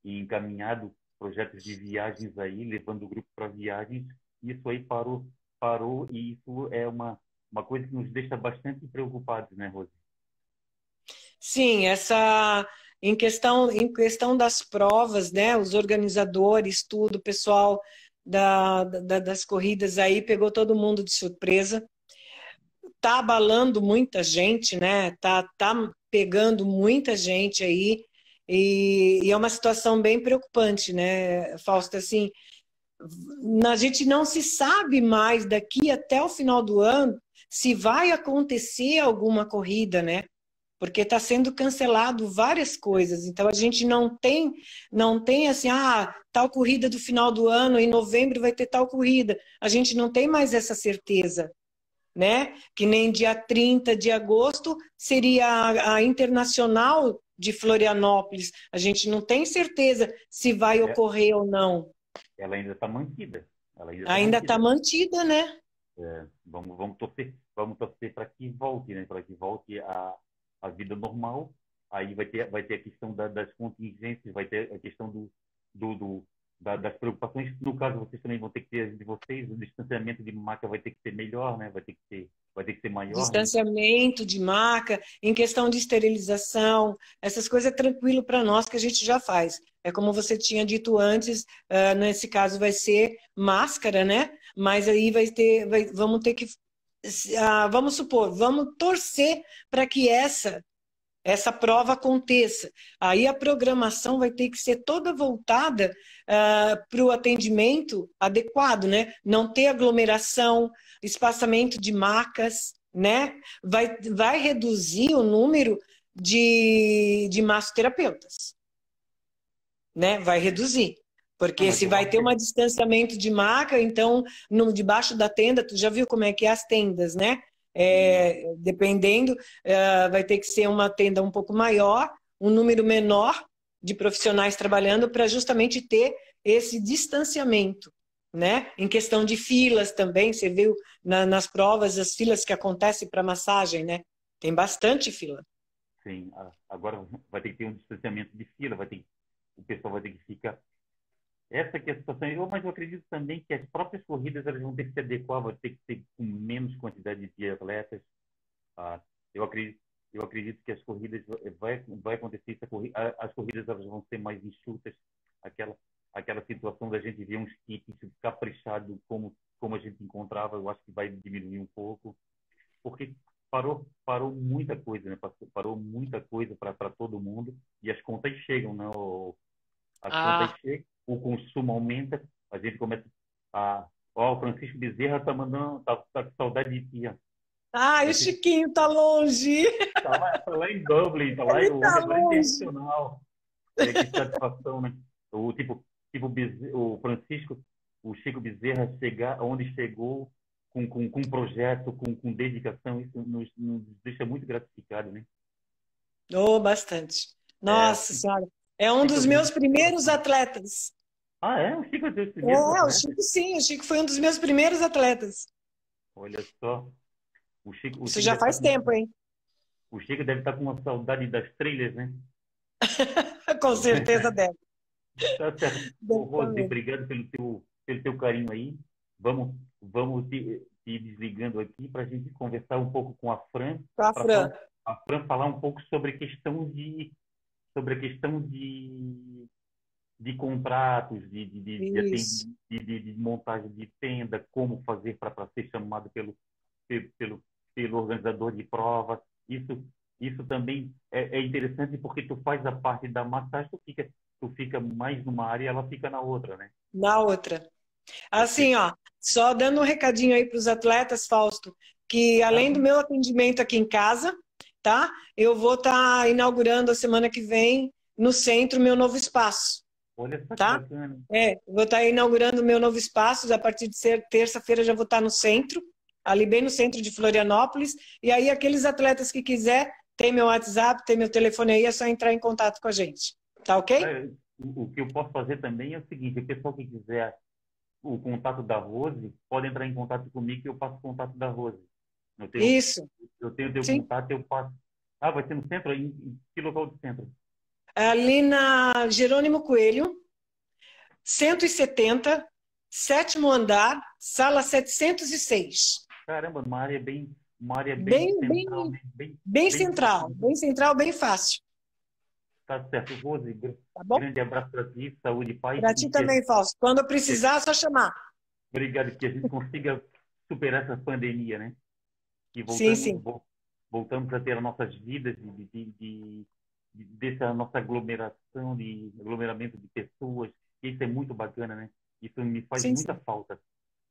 [0.04, 4.06] e encaminhado projetos de viagens aí, levando o grupo para viagens.
[4.42, 5.24] Isso aí parou,
[5.58, 7.18] parou e isso é uma
[7.54, 9.90] uma coisa que nos deixa bastante preocupados, né, Rose?
[11.38, 12.66] Sim, essa
[13.00, 15.56] em questão em questão das provas, né?
[15.56, 17.80] Os organizadores, tudo, o pessoal
[18.24, 21.86] da, da, das corridas aí pegou todo mundo de surpresa
[23.04, 25.14] tá abalando muita gente, né?
[25.20, 28.02] Tá, tá pegando muita gente aí
[28.48, 31.98] e, e é uma situação bem preocupante, né, Fausto?
[31.98, 32.30] Assim,
[33.66, 37.20] a gente não se sabe mais daqui até o final do ano
[37.54, 40.24] se vai acontecer alguma corrida, né?
[40.76, 43.26] Porque está sendo cancelado várias coisas.
[43.26, 44.52] Então a gente não tem,
[44.90, 48.88] não tem assim, ah, tal corrida do final do ano, em novembro vai ter tal
[48.88, 49.38] corrida.
[49.60, 51.48] A gente não tem mais essa certeza
[52.12, 52.54] né?
[52.76, 58.52] Que nem dia 30 de agosto seria a, a internacional de Florianópolis.
[58.72, 60.84] A gente não tem certeza se vai é.
[60.84, 61.90] ocorrer ou não.
[62.38, 63.48] Ela ainda está mantida.
[64.06, 64.56] ainda está mantida.
[64.56, 65.60] Tá mantida, né?
[65.98, 69.04] É, vamos, vamos torcer, vamos torcer para que volte, né?
[69.04, 70.14] Para que volte a,
[70.62, 71.52] a vida normal.
[71.90, 75.30] Aí vai ter, vai ter a questão da, das contingências, vai ter a questão do,
[75.74, 76.24] do, do,
[76.60, 77.54] da, das preocupações.
[77.60, 80.78] No caso, vocês também vão ter que ter de vocês, o distanciamento de maca vai
[80.78, 81.70] ter que ser melhor, né?
[81.70, 83.14] Vai ter que ser, vai ter que ser maior.
[83.14, 83.20] Né?
[83.20, 84.26] Distanciamento né?
[84.26, 89.04] de maca, em questão de esterilização, essas coisas é tranquilo para nós que a gente
[89.04, 89.60] já faz.
[89.84, 94.30] É como você tinha dito antes, uh, nesse caso vai ser máscara, né?
[94.56, 96.46] Mas aí vai ter, vai, vamos ter que,
[97.04, 100.64] uh, vamos supor, vamos torcer para que essa
[101.24, 102.70] essa prova aconteça.
[103.00, 105.94] Aí a programação vai ter que ser toda voltada uh,
[106.28, 109.14] ah, para o atendimento adequado, né?
[109.24, 110.70] Não ter aglomeração,
[111.02, 113.34] espaçamento de macas, né?
[113.62, 115.78] Vai, vai reduzir o número
[116.14, 118.54] de, de massoterapeutas,
[119.94, 120.18] né?
[120.18, 120.94] Vai reduzir.
[121.38, 125.90] Porque se vai ter um distanciamento de maca, então, no, debaixo da tenda, tu já
[125.90, 127.42] viu como é que é as tendas, né?
[127.74, 132.08] É, dependendo, é, vai ter que ser uma tenda um pouco maior,
[132.40, 133.44] um número menor
[133.82, 137.92] de profissionais trabalhando para justamente ter esse distanciamento,
[138.32, 138.72] né?
[138.78, 143.24] Em questão de filas também, você viu na, nas provas as filas que acontecem para
[143.24, 144.02] massagem, né?
[144.38, 145.44] Tem bastante fila.
[146.04, 146.30] Sim,
[146.68, 149.04] agora vai ter que ter um distanciamento de fila, vai ter,
[149.56, 150.58] o pessoal vai ter que ficar
[151.50, 152.28] essa que é a situação.
[152.28, 155.42] Eu, mas eu acredito também que as próprias corridas elas vão ter que se adequar,
[155.42, 158.00] vão ter que ser com menos quantidade de atletas.
[158.76, 159.00] Ah,
[159.32, 159.78] eu acredito
[160.14, 161.22] eu acredito que as corridas
[161.58, 162.56] vai vai acontecer
[163.18, 164.94] as corridas elas vão ser mais enxutas
[165.42, 165.76] aquela
[166.12, 170.80] aquela situação da gente ver uns kits caprichado como como a gente encontrava eu acho
[170.84, 172.16] que vai diminuir um pouco
[172.82, 173.12] porque
[173.50, 175.18] parou parou muita coisa né
[175.52, 178.86] parou muita coisa para todo mundo e as contas chegam né
[180.00, 180.38] as ah.
[180.38, 183.04] contas chegam o consumo aumenta, a gente começa
[183.52, 183.86] a.
[184.16, 187.10] Ó, o Francisco Bezerra tá mandando, tá, tá com saudade de ti.
[187.72, 189.64] Ah, o Chiquinho tá longe.
[190.00, 193.20] Tá lá, tá lá em Dublin, tá lá, Ele tá lá internacional.
[193.76, 194.94] É, que satisfação, né?
[195.32, 196.32] O tipo, tipo
[196.72, 197.60] o Francisco,
[198.04, 200.30] o Chico Bezerra chegar onde chegou
[200.70, 205.24] com, com, com projeto, com, com dedicação, isso nos, nos deixa muito gratificado, né?
[206.32, 207.34] Oh, bastante.
[207.60, 208.46] Nossa é, Senhora.
[208.78, 210.92] É um dos meus primeiros atletas.
[211.40, 211.76] Ah, é?
[211.76, 212.96] O Chico é dos primeiros É, atletas?
[212.96, 215.46] o Chico sim, o Chico foi um dos meus primeiros atletas.
[216.16, 216.88] Olha só.
[217.64, 219.08] O Chico, o Isso Chico já faz tempo, hein?
[219.90, 222.12] O Chico deve estar com uma saudade das trilhas, né?
[223.60, 224.58] com certeza deve.
[225.38, 225.94] Tá certo.
[226.08, 228.76] Rose, obrigado pelo teu, pelo teu carinho aí.
[229.18, 233.78] Vamos, vamos te, te desligando aqui para a gente conversar um pouco com a Fran.
[233.96, 234.52] Com a Fran.
[234.84, 237.12] A Fran falar um pouco sobre questão de
[237.74, 239.46] sobre a questão de,
[240.18, 246.34] de contratos, de, de, de, de, montagem de tenda, como fazer para ser chamado pelo,
[247.18, 247.42] pelo,
[247.74, 249.20] pelo organizador de prova.
[249.48, 249.84] Isso,
[250.20, 254.08] isso também é, é, interessante porque tu faz a parte da massagem, tu fica,
[254.40, 256.70] tu fica mais numa área e ela fica na outra, né?
[256.92, 257.68] Na outra.
[258.30, 261.74] Assim, ó, só dando um recadinho aí para os atletas, Fausto,
[262.08, 264.36] que além do meu atendimento aqui em casa,
[264.84, 265.10] tá?
[265.34, 269.82] Eu vou estar tá inaugurando a semana que vem no centro meu novo espaço.
[270.16, 270.78] Olha só tá?
[270.78, 271.18] bacana.
[271.32, 273.96] É, vou estar tá inaugurando o meu novo espaço, a partir de
[274.30, 275.82] terça-feira já vou estar tá no centro,
[276.22, 281.02] ali bem no centro de Florianópolis, e aí aqueles atletas que quiser, tem meu WhatsApp,
[281.04, 283.34] tem meu telefone aí, é só entrar em contato com a gente.
[283.64, 284.04] Tá ok?
[284.04, 287.34] É, o que eu posso fazer também é o seguinte, o pessoal que quiser
[288.02, 291.48] o contato da Rose, pode entrar em contato comigo que eu passo o contato da
[291.48, 291.78] Rose.
[292.38, 293.08] Eu tenho, Isso.
[293.40, 294.00] Eu tenho teu Sim.
[294.00, 294.72] contato, eu passo.
[295.20, 295.92] Ah, vai ser no centro?
[295.92, 297.30] Em, em que local do centro?
[297.94, 300.20] Ali na Jerônimo Coelho,
[301.22, 302.46] 170,
[302.90, 306.06] sétimo andar, sala 706.
[306.26, 308.90] Caramba, uma área bem, uma área bem, bem central.
[308.90, 311.62] Bem, bem, bem central, bem central, bem fácil.
[312.66, 313.54] Tá certo, Rose.
[313.94, 314.18] Tá bom?
[314.18, 315.80] Grande abraço para ti, saúde paz.
[315.80, 316.76] Para ti também, Fausto.
[316.80, 318.12] Quando precisar, é só chamar.
[318.70, 320.02] Obrigado, que a gente consiga
[320.50, 321.74] superar essa pandemia, né?
[322.54, 323.22] E voltamos, sim, sim.
[323.90, 326.46] voltamos a ter as nossas vidas de, de, de,
[326.94, 330.50] de, dessa nossa aglomeração, de aglomeramento de pessoas.
[330.82, 331.90] Isso é muito bacana, né?
[332.22, 333.58] Isso me faz sim, muita falta.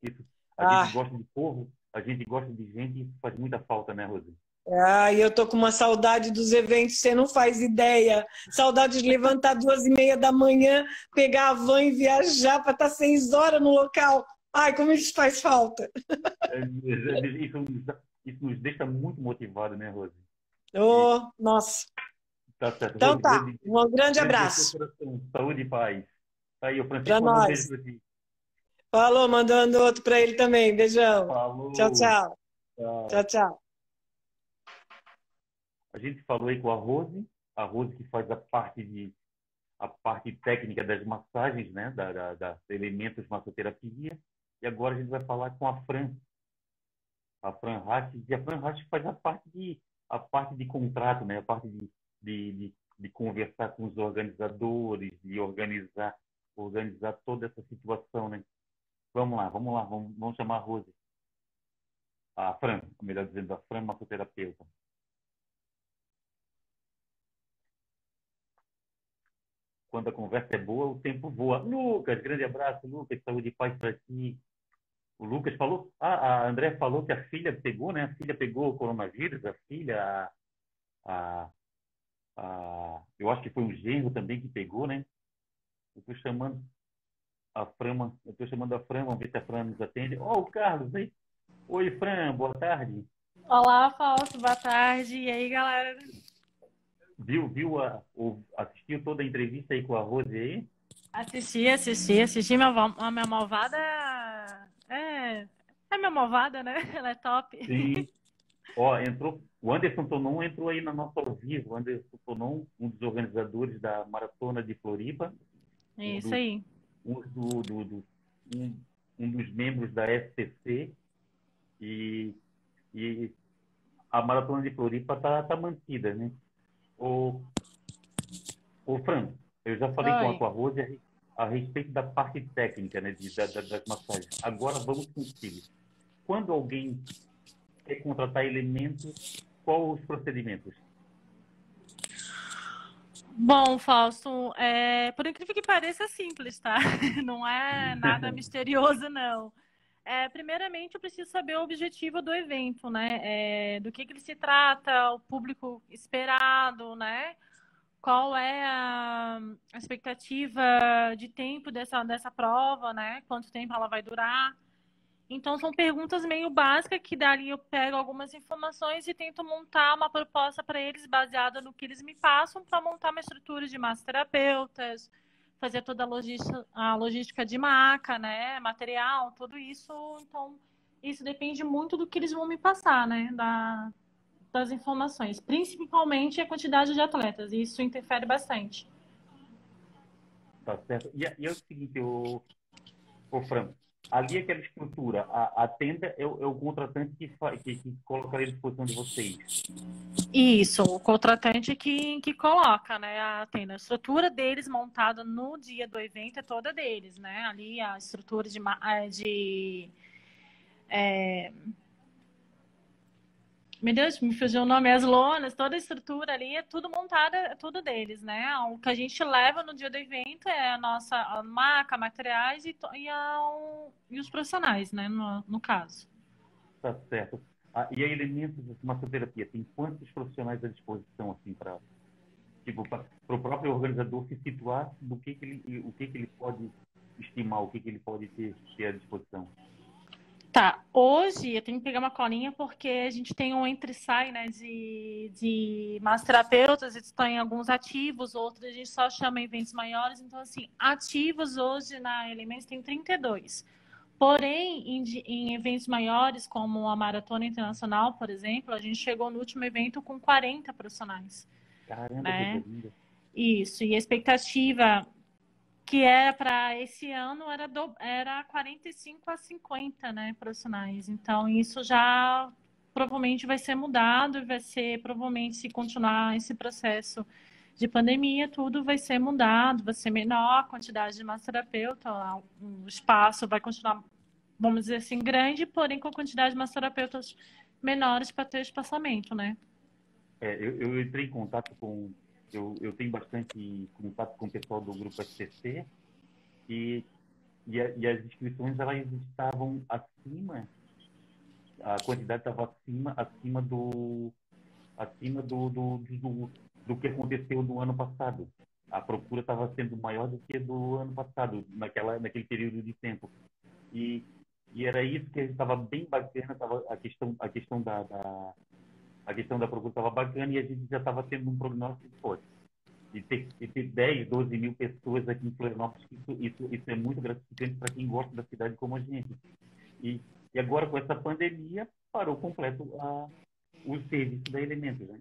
[0.02, 0.24] Isso,
[0.58, 0.84] a ah.
[0.84, 4.36] gente gosta de povo, a gente gosta de gente isso faz muita falta, né, Rose?
[4.68, 8.26] Ah, eu tô com uma saudade dos eventos, você não faz ideia.
[8.50, 12.90] Saudade de levantar duas e meia da manhã, pegar a van e viajar para estar
[12.90, 14.26] tá seis horas no local.
[14.54, 15.90] Ai, como isso faz falta.
[16.50, 16.62] É,
[17.44, 17.58] isso
[18.26, 20.14] isso nos deixa muito motivados, né, Rose?
[20.76, 21.88] Oh, nossa.
[22.58, 22.96] Tá certo.
[22.96, 23.46] Então Rose, tá.
[23.66, 24.78] Um grande abraço.
[25.32, 26.06] Saúde e paz.
[26.60, 28.02] Tá aí, o Francisco pra um beijo pra ti.
[28.90, 30.76] Falou, mandando outro para ele também.
[30.76, 31.28] Beijão.
[31.28, 31.74] Falou.
[31.74, 32.38] Tchau, tchau.
[32.78, 33.24] Tchau, tchau.
[33.26, 33.64] tchau.
[35.94, 39.14] A gente falou aí com a Rose, a Rose que faz a parte de
[39.80, 44.18] a parte técnica das massagens, né, da, da, da elementos massoterapia.
[44.62, 46.16] E agora a gente vai falar com a Fran,
[47.44, 49.80] a Fran Hatt, e a Fran Hatt faz a parte de
[50.10, 51.90] a parte de contrato, né, a parte de,
[52.22, 56.16] de, de, de conversar com os organizadores, de organizar
[56.56, 58.44] organizar toda essa situação, né?
[59.14, 60.94] Vamos lá, vamos lá, vamos, vamos chamar a Rose.
[62.36, 64.66] A Fran, melhor dizendo, a Fran massoterapeuta.
[69.92, 71.60] Quando a conversa é boa, o tempo voa.
[71.60, 74.38] Lucas, grande abraço, Lucas, saúde e paz para ti.
[75.18, 78.04] O Lucas falou, ah, a André falou que a filha pegou, né?
[78.04, 80.32] A filha pegou o coronavírus, a filha, a,
[81.06, 81.50] a,
[82.38, 85.06] a eu acho que foi o genro também que pegou, né?
[85.96, 86.62] Eu estou chamando
[87.54, 90.18] a Frama, eu estou chamando a Fran, vamos ver se a Fran nos atende.
[90.18, 91.12] Ó, oh, o Carlos aí.
[91.68, 93.06] Oi, Fran, boa tarde.
[93.46, 95.16] Olá, Fausto, boa tarde.
[95.16, 95.98] E aí, galera?
[97.20, 98.02] Viu, viu a,
[98.58, 100.68] assistiu toda a entrevista aí com a Rose aí?
[101.12, 102.58] Assisti, assisti, assisti.
[102.58, 103.78] Minha, a minha malvada
[105.34, 105.48] é,
[105.92, 106.76] é minha malvada, né?
[106.96, 107.64] Ela é top.
[107.66, 108.08] Sim.
[108.78, 111.72] Ó, entrou, o Anderson Tonon entrou aí na nossa ao vivo.
[111.72, 115.34] O Anderson Tonon, um dos organizadores da Maratona de Floripa.
[115.98, 116.64] Isso um aí.
[117.06, 118.04] Um, do, do, do,
[118.56, 118.76] um,
[119.20, 120.92] um dos membros da STC.
[121.80, 122.34] E,
[122.96, 123.32] e
[124.10, 126.32] a Maratona de Floripa tá, tá mantida, né?
[126.98, 127.42] O,
[128.86, 129.34] o Fran,
[129.66, 130.38] eu já falei Oi.
[130.38, 131.02] com a Rose
[131.38, 134.40] a, respeito da parte técnica né, de, da, das massagens.
[134.44, 135.62] Agora vamos contigo.
[136.26, 137.00] Quando alguém
[137.86, 140.74] quer contratar elementos, quais os procedimentos?
[143.36, 146.78] Bom, Fausto, é, por incrível que pareça, é simples, tá?
[147.26, 149.52] Não é nada misterioso, não.
[150.06, 153.20] É, primeiramente, eu preciso saber o objetivo do evento, né?
[153.24, 157.36] É, do que, que ele se trata, o público esperado, né?
[158.04, 159.40] Qual é a,
[159.76, 160.62] expectativa
[161.18, 163.22] de tempo dessa, dessa prova, né?
[163.30, 164.58] Quanto tempo ela vai durar?
[165.30, 170.10] Então, são perguntas meio básicas que dali eu pego algumas informações e tento montar uma
[170.10, 175.10] proposta para eles baseada no que eles me passam para montar uma estrutura de massoterapeutas,
[175.58, 179.94] fazer toda a logística, a logística de maca, né, material, tudo isso.
[180.20, 180.60] Então,
[181.02, 183.94] isso depende muito do que eles vão me passar, né, da,
[184.54, 187.52] das informações, principalmente a quantidade de atletas.
[187.52, 188.88] Isso interfere bastante.
[190.64, 191.10] Tá certo.
[191.16, 192.42] E, e é o seguinte, o,
[193.32, 193.74] o Fran,
[194.12, 198.38] ali aquela estrutura, a, a tenda é o, é o contratante que, que, que coloca
[198.38, 199.64] à disposição de vocês.
[200.32, 203.74] Isso, o contratante que, que coloca, né, a tenda.
[203.74, 207.46] A estrutura deles montada no dia do evento é toda deles, né?
[207.46, 208.60] Ali a estrutura de,
[209.10, 209.90] de
[210.90, 211.52] é,
[213.84, 217.36] meu Deus, me fugiu o nome, as lonas, toda a estrutura ali, é tudo montada,
[217.36, 218.58] é tudo deles, né?
[218.72, 222.64] O que a gente leva no dia do evento é a nossa a maca, materiais
[222.64, 223.08] e, e,
[224.10, 225.10] e os profissionais, né?
[225.10, 226.10] No, no caso.
[226.82, 227.44] Tá certo.
[227.74, 231.78] Ah, e a elementos de massoterapia, tem quantos profissionais à disposição, assim, para
[232.64, 236.28] tipo, para o próprio organizador se situar do que, que ele, o que, que ele
[236.40, 236.72] pode
[237.20, 239.46] estimar, o que, que ele pode ter, ter à disposição?
[240.54, 244.50] Tá, hoje eu tenho que pegar uma colinha porque a gente tem um entre-sai né,
[244.50, 250.22] de, de massoterapeutas, estão em alguns ativos, outros a gente só chama eventos maiores.
[250.22, 253.66] Então, assim, ativos hoje na Elementos tem 32.
[254.20, 259.40] Porém, em, em, eventos maiores, como a Maratona Internacional, por exemplo, a gente chegou no
[259.40, 261.48] último evento com 40 profissionais.
[261.88, 262.62] Caramba, né?
[262.62, 262.94] que lindo.
[263.36, 265.08] Isso, e a expectativa
[265.86, 271.10] que era para esse ano era, do, era 45 a 50 né, profissionais.
[271.10, 272.52] Então, isso já
[272.94, 277.26] provavelmente vai ser mudado e vai ser, provavelmente, se continuar esse processo
[277.76, 282.12] de pandemia, tudo vai ser mudado, vai ser menor a quantidade de massoterapeuta,
[282.62, 284.04] o espaço vai continuar,
[284.60, 287.36] vamos dizer assim, grande, porém com a quantidade de massoterapeutas
[287.82, 289.58] menores para ter espaçamento, né?
[290.40, 292.14] É, eu, eu entrei em contato com
[292.54, 295.86] eu, eu tenho bastante contato com o pessoal do grupo STC
[296.70, 297.04] e,
[297.68, 300.68] e, e as inscrições elas estavam acima,
[301.82, 304.32] a quantidade estava acima, acima do
[304.98, 306.52] acima do, do, do,
[306.86, 308.48] do que aconteceu no ano passado.
[308.92, 313.30] A procura estava sendo maior do que do ano passado, naquela, naquele período de tempo.
[313.92, 314.24] E,
[314.72, 318.54] e era isso que estava bem bacana, tava a questão, a questão da, da
[319.26, 322.44] a questão da procura estava bacana e a gente já estava tendo um prognóstico forte.
[323.14, 326.96] E ter, e ter 10, 12 mil pessoas aqui em Florianópolis, isso, isso, isso é
[326.96, 329.30] muito gratificante para quem gosta da cidade como a gente.
[330.02, 330.20] E,
[330.54, 333.30] e agora, com essa pandemia, parou completo a,
[333.86, 335.20] o serviço da Elementos, né?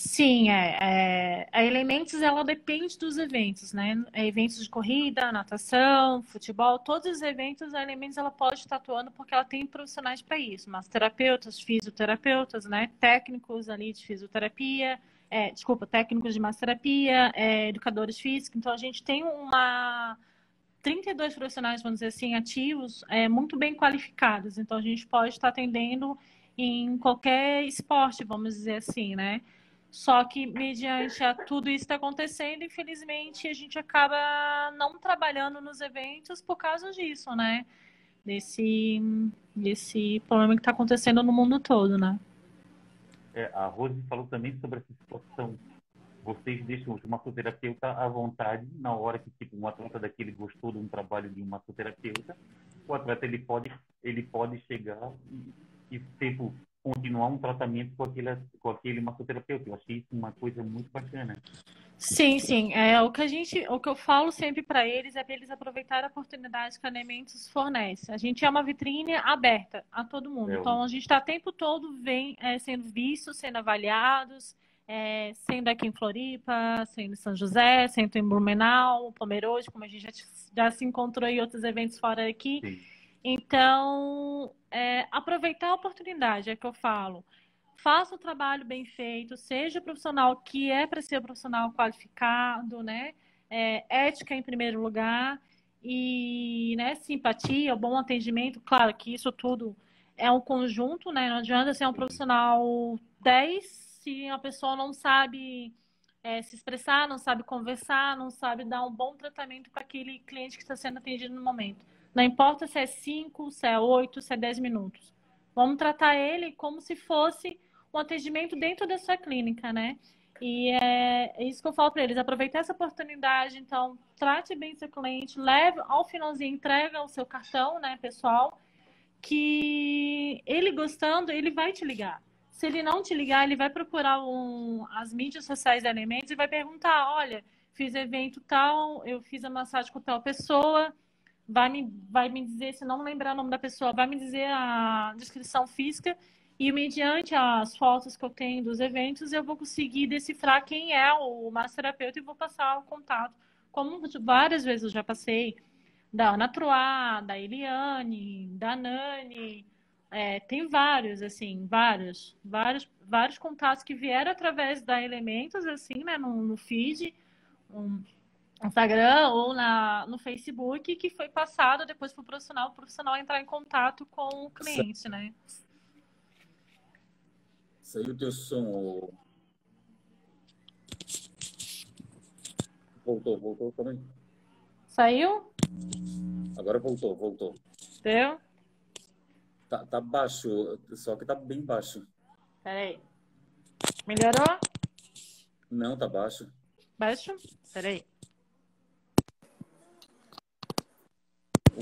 [0.00, 4.00] Sim, é, é, a Elementos ela depende dos eventos, né?
[4.12, 9.10] É eventos de corrida, natação, futebol, todos os eventos a Elementos ela pode estar atuando
[9.10, 12.92] porque ela tem profissionais para isso, massoterapeutas, fisioterapeutas, né?
[13.00, 18.56] Técnicos ali de fisioterapia, é, desculpa, técnicos de massoterapia, é, educadores físicos.
[18.56, 20.16] Então a gente tem uma
[20.80, 24.58] 32 profissionais, vamos dizer assim, ativos, é, muito bem qualificados.
[24.58, 26.16] Então a gente pode estar atendendo
[26.56, 29.40] em qualquer esporte, vamos dizer assim, né?
[29.90, 35.80] Só que, mediante a tudo isso está acontecendo, infelizmente, a gente acaba não trabalhando nos
[35.80, 37.64] eventos por causa disso, né?
[38.24, 39.00] Desse,
[39.56, 42.18] desse problema que está acontecendo no mundo todo, né?
[43.32, 45.58] É, a Rose falou também sobre essa situação.
[46.22, 50.78] Vocês deixam o massoterapeuta à vontade na hora que tipo, um atleta daquele gostou de
[50.78, 52.36] um trabalho de um massoterapeuta,
[52.86, 53.72] o atleta ele pode,
[54.02, 56.54] ele pode chegar e, e tipo,
[56.92, 59.68] continuar um tratamento com aquele, com aquele massoterapeuta.
[59.68, 61.36] Eu achei isso uma coisa muito bacana.
[61.98, 62.72] Sim, sim.
[62.74, 65.50] É, o que a gente, o que eu falo sempre para eles é para eles
[65.50, 68.12] aproveitarem a oportunidade que a Elementos fornece.
[68.12, 70.52] A gente é uma vitrine aberta a todo mundo.
[70.52, 74.54] É, então a gente está o tempo todo vem, é, sendo vistos, sendo avaliados,
[74.86, 79.88] é, sendo aqui em Floripa, sendo em São José, sendo em Blumenau, Pomerode, como a
[79.88, 80.10] gente já,
[80.56, 82.60] já se encontrou em outros eventos fora aqui.
[82.64, 82.97] Sim.
[83.22, 87.24] Então, é, aproveitar a oportunidade, é que eu falo.
[87.76, 93.14] Faça o trabalho bem feito, seja profissional que é para ser profissional qualificado, né?
[93.50, 95.40] É, ética em primeiro lugar
[95.82, 98.60] e né, simpatia, bom atendimento.
[98.60, 99.76] Claro que isso tudo
[100.16, 101.28] é um conjunto, né?
[101.30, 103.64] Não adianta ser um profissional 10
[104.02, 105.72] se a pessoa não sabe
[106.22, 110.56] é, se expressar, não sabe conversar, não sabe dar um bom tratamento para aquele cliente
[110.56, 111.84] que está sendo atendido no momento.
[112.18, 115.14] Não importa se é 5, se é 8, se é 10 minutos.
[115.54, 117.60] Vamos tratar ele como se fosse
[117.94, 119.96] um atendimento dentro da sua clínica, né?
[120.40, 123.56] E é, isso que eu falo para eles: aproveitar essa oportunidade.
[123.56, 128.60] Então, trate bem seu cliente, leve ao finalzinho, entrega o seu cartão, né, pessoal,
[129.22, 132.20] que ele gostando, ele vai te ligar.
[132.50, 136.34] Se ele não te ligar, ele vai procurar um, as mídias sociais de alimentos e
[136.34, 137.44] vai perguntar: olha,
[137.74, 140.92] fiz evento tal, eu fiz a massagem com tal pessoa
[141.48, 144.46] vai me, vai me dizer, se não lembrar o nome da pessoa, vai me dizer
[144.50, 146.16] a descrição física
[146.58, 151.12] e mediante as fotos que eu tenho dos eventos, eu vou conseguir decifrar quem é
[151.12, 153.34] o massoterapeuta e vou passar o contato.
[153.70, 155.56] Como várias vezes eu já passei,
[156.12, 159.64] da Ana Troá, da Eliane, da Nani,
[160.10, 166.18] é, tem vários, assim, vários, vários, vários contatos que vieram através da Elementos, assim, né,
[166.18, 167.14] no, no feed,
[167.70, 168.02] um,
[168.64, 173.40] Instagram ou na, no Facebook que foi passado depois para o profissional, o profissional entrar
[173.40, 175.32] em contato com o cliente, né?
[177.82, 179.10] Saiu o teu som.
[183.04, 184.04] Voltou, voltou também.
[184.86, 185.50] Saiu?
[186.58, 187.54] Agora voltou, voltou.
[188.02, 188.38] Deu?
[189.70, 192.06] Tá, tá baixo, só que tá bem baixo.
[192.62, 193.00] Peraí.
[194.06, 194.58] Melhorou?
[195.70, 196.50] Não, tá baixo.
[196.98, 197.36] Baixo?
[197.72, 198.04] Peraí.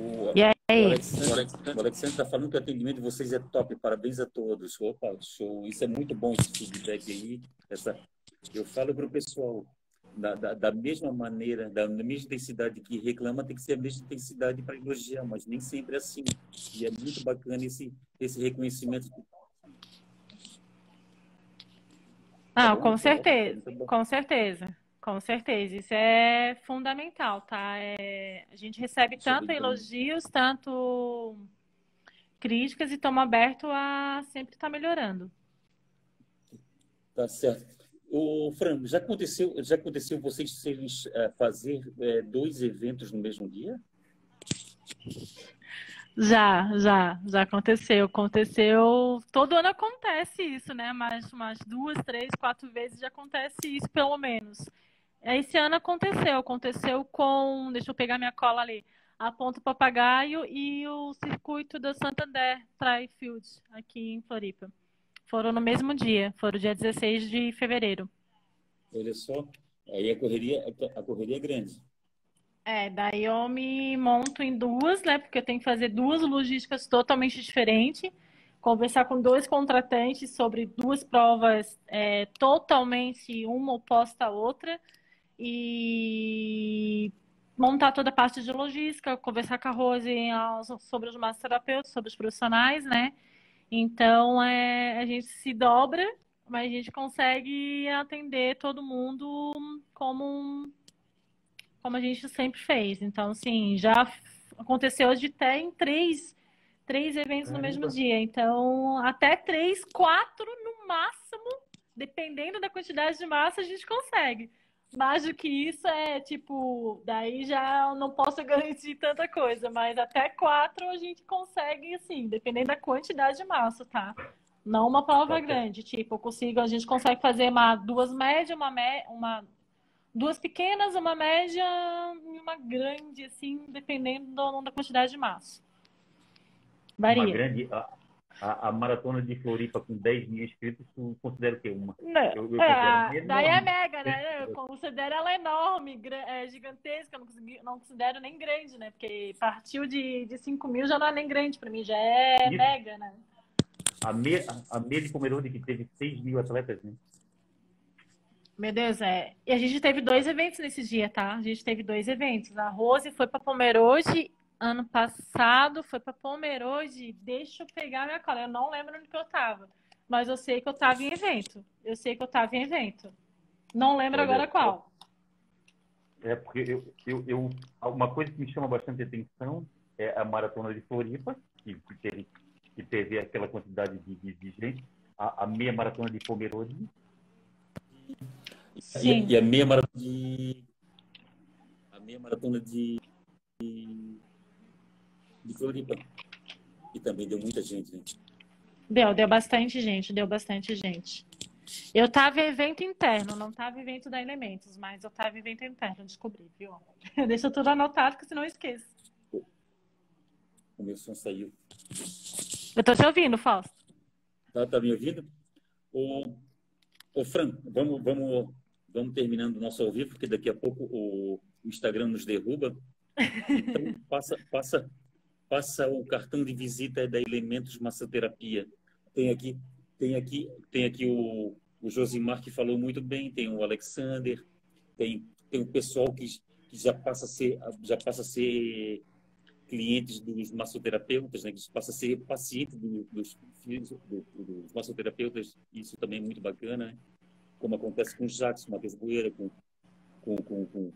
[0.07, 0.87] O, e aí?
[0.87, 3.75] O Alexandre está falando que o atendimento de vocês é top.
[3.77, 4.81] Parabéns a todos.
[4.81, 5.67] Opa, show.
[5.67, 7.41] Isso é muito bom, esse feedback aí.
[7.69, 7.99] Essa...
[8.55, 9.67] Eu falo para o pessoal,
[10.17, 14.05] da, da, da, mesma maneira, da, mesma intensidade que reclama, tem que ser a mesma
[14.05, 16.25] intensidade para elogiar, mas nem sempre é assim.
[16.75, 19.09] E é muito bacana esse, esse reconhecimento.
[22.55, 24.75] Ah, com certeza, com certeza.
[25.07, 27.79] Com certeza, isso é fundamental, tá?
[27.79, 31.39] É, a gente recebe tanto elogios, tanto
[32.41, 35.31] críticas e estamos aberto a sempre estar tá melhorando.
[37.15, 37.87] Tá certo.
[38.11, 43.49] O Fran, já aconteceu, já aconteceu vocês serem, uh, fazer uh, dois eventos no mesmo
[43.49, 43.81] dia?
[46.17, 48.07] Já, já, já aconteceu.
[48.07, 49.21] Aconteceu.
[49.31, 50.93] Todo ano acontece isso, né?
[50.93, 54.67] Mas umas duas, três, quatro vezes já acontece isso, pelo menos.
[55.35, 58.85] Esse ano aconteceu, aconteceu com, deixa eu pegar minha cola ali,
[59.19, 64.71] a Ponta Papagaio e o circuito do Santander Trifield, aqui em Floripa.
[65.29, 68.09] Foram no mesmo dia, foram dia 16 de fevereiro.
[68.95, 69.45] Olha só,
[69.89, 70.65] aí a correria,
[70.95, 71.83] a correria é grande.
[72.65, 75.19] É, daí eu me monto em duas, né?
[75.19, 78.13] Porque eu tenho que fazer duas logísticas totalmente diferentes,
[78.61, 84.81] conversar com dois contratantes sobre duas provas é, totalmente uma oposta à outra
[85.39, 87.13] e
[87.57, 90.11] montar toda a parte de logística, conversar com a Rose
[90.81, 93.13] sobre os terapeutas, sobre os profissionais, né?
[93.71, 96.07] Então, é, a gente se dobra
[96.49, 99.53] mas a gente consegue atender todo mundo
[99.93, 100.73] como,
[101.83, 103.03] como a gente sempre fez.
[103.03, 104.11] Então, assim, já
[104.57, 106.37] aconteceu de até em três,
[106.87, 108.21] três eventos no mesmo dia.
[108.21, 111.63] Então, até três, quatro no máximo,
[111.97, 114.51] dependendo da quantidade de massa, a gente consegue.
[114.95, 120.29] Mais do que isso é tipo, daí já não posso garantir tanta coisa, mas até
[120.29, 124.15] quatro a gente consegue, assim, dependendo da quantidade de massa, tá?
[124.65, 125.47] Não uma prova okay.
[125.47, 128.71] grande, tipo, eu consigo, a gente consegue fazer uma, duas médias, uma,
[129.09, 129.45] uma
[130.17, 131.65] duas pequenas, uma média
[132.33, 135.63] e uma grande, assim, dependendo do, da quantidade de massa.
[136.99, 137.23] Varia.
[137.23, 137.69] Uma grande,
[138.41, 141.71] a, a, a, maratona de Floripa com 10 mil inscritos, tu considera o quê?
[141.71, 141.97] Uma?
[142.01, 144.43] Não, eu, eu é, daí é mega, né?
[144.43, 148.91] Eu considero ela enorme, é gigantesca, não, consegui, não considero nem grande, né?
[148.91, 152.49] Porque partiu de, de 5 mil já não é nem grande para mim, já é
[152.49, 152.57] Isso.
[152.57, 153.13] mega, né?
[154.05, 156.93] A meia, a meia de Pomerode que teve 6 mil atletas, né?
[158.59, 159.35] Meu Deus, é.
[159.47, 161.35] E a gente teve dois eventos nesse dia, tá?
[161.35, 162.57] A gente teve dois eventos.
[162.57, 167.13] A Rose foi para Pomerode ano passado, foi para Pomerode.
[167.21, 168.43] Deixa eu pegar minha cola.
[168.43, 169.69] Eu não lembro onde que eu tava.
[170.09, 171.65] Mas eu sei que eu tava em evento.
[171.85, 173.13] Eu sei que eu tava em evento.
[173.75, 174.91] Não lembro Olha, agora qual.
[176.23, 177.51] É, porque eu, eu, eu,
[177.83, 179.67] uma coisa que me chama bastante atenção
[179.99, 182.29] é a maratona de Floripa, que, que, teve,
[182.75, 184.85] que teve aquela quantidade de, de, de gente.
[185.19, 186.77] A, a meia maratona de Pomerode
[188.79, 189.27] Sim.
[189.27, 190.65] E, e, a meia maratona de.
[191.93, 193.01] A meia maratona de.
[193.61, 194.19] de
[195.55, 195.95] Floripa.
[196.95, 198.21] E também deu muita gente, gente.
[198.89, 201.27] Deu, deu bastante gente, deu bastante gente.
[201.93, 205.41] Eu tava em evento interno, não tava em evento da Elementos, mas eu tava em
[205.41, 206.73] evento interno, descobri, viu?
[207.27, 208.87] Deixa tudo anotado, que senão eu esqueço.
[210.79, 211.53] O meu som saiu.
[212.77, 213.75] Eu tô te ouvindo, Fausto.
[214.53, 215.27] Tá, tá me ouvindo?
[215.93, 216.35] O,
[217.15, 218.55] o Fran, vamos, vamos
[218.97, 222.75] vamos terminando o nosso ao vivo, porque daqui a pouco o, Instagram nos derruba.
[223.49, 224.91] Então, passa, passa,
[225.49, 228.67] passa o cartão de visita da Elementos Massoterapia.
[229.15, 229.57] Tem aqui,
[229.99, 234.45] tem aqui, tem aqui o, o Josimar que falou muito bem, tem o Alexander,
[234.97, 236.27] tem, tem o pessoal que,
[236.69, 239.03] que já passa a ser, já passa a ser
[239.67, 243.37] clientes dos massoterapeutas, né, que passa a ser paciente do, dos
[243.67, 246.99] dos massoterapeutas, isso também é muito bacana, né?
[247.59, 249.51] como acontece com o Jacques, com o Matheus Bueira, com,
[250.21, 250.93] com, com, com,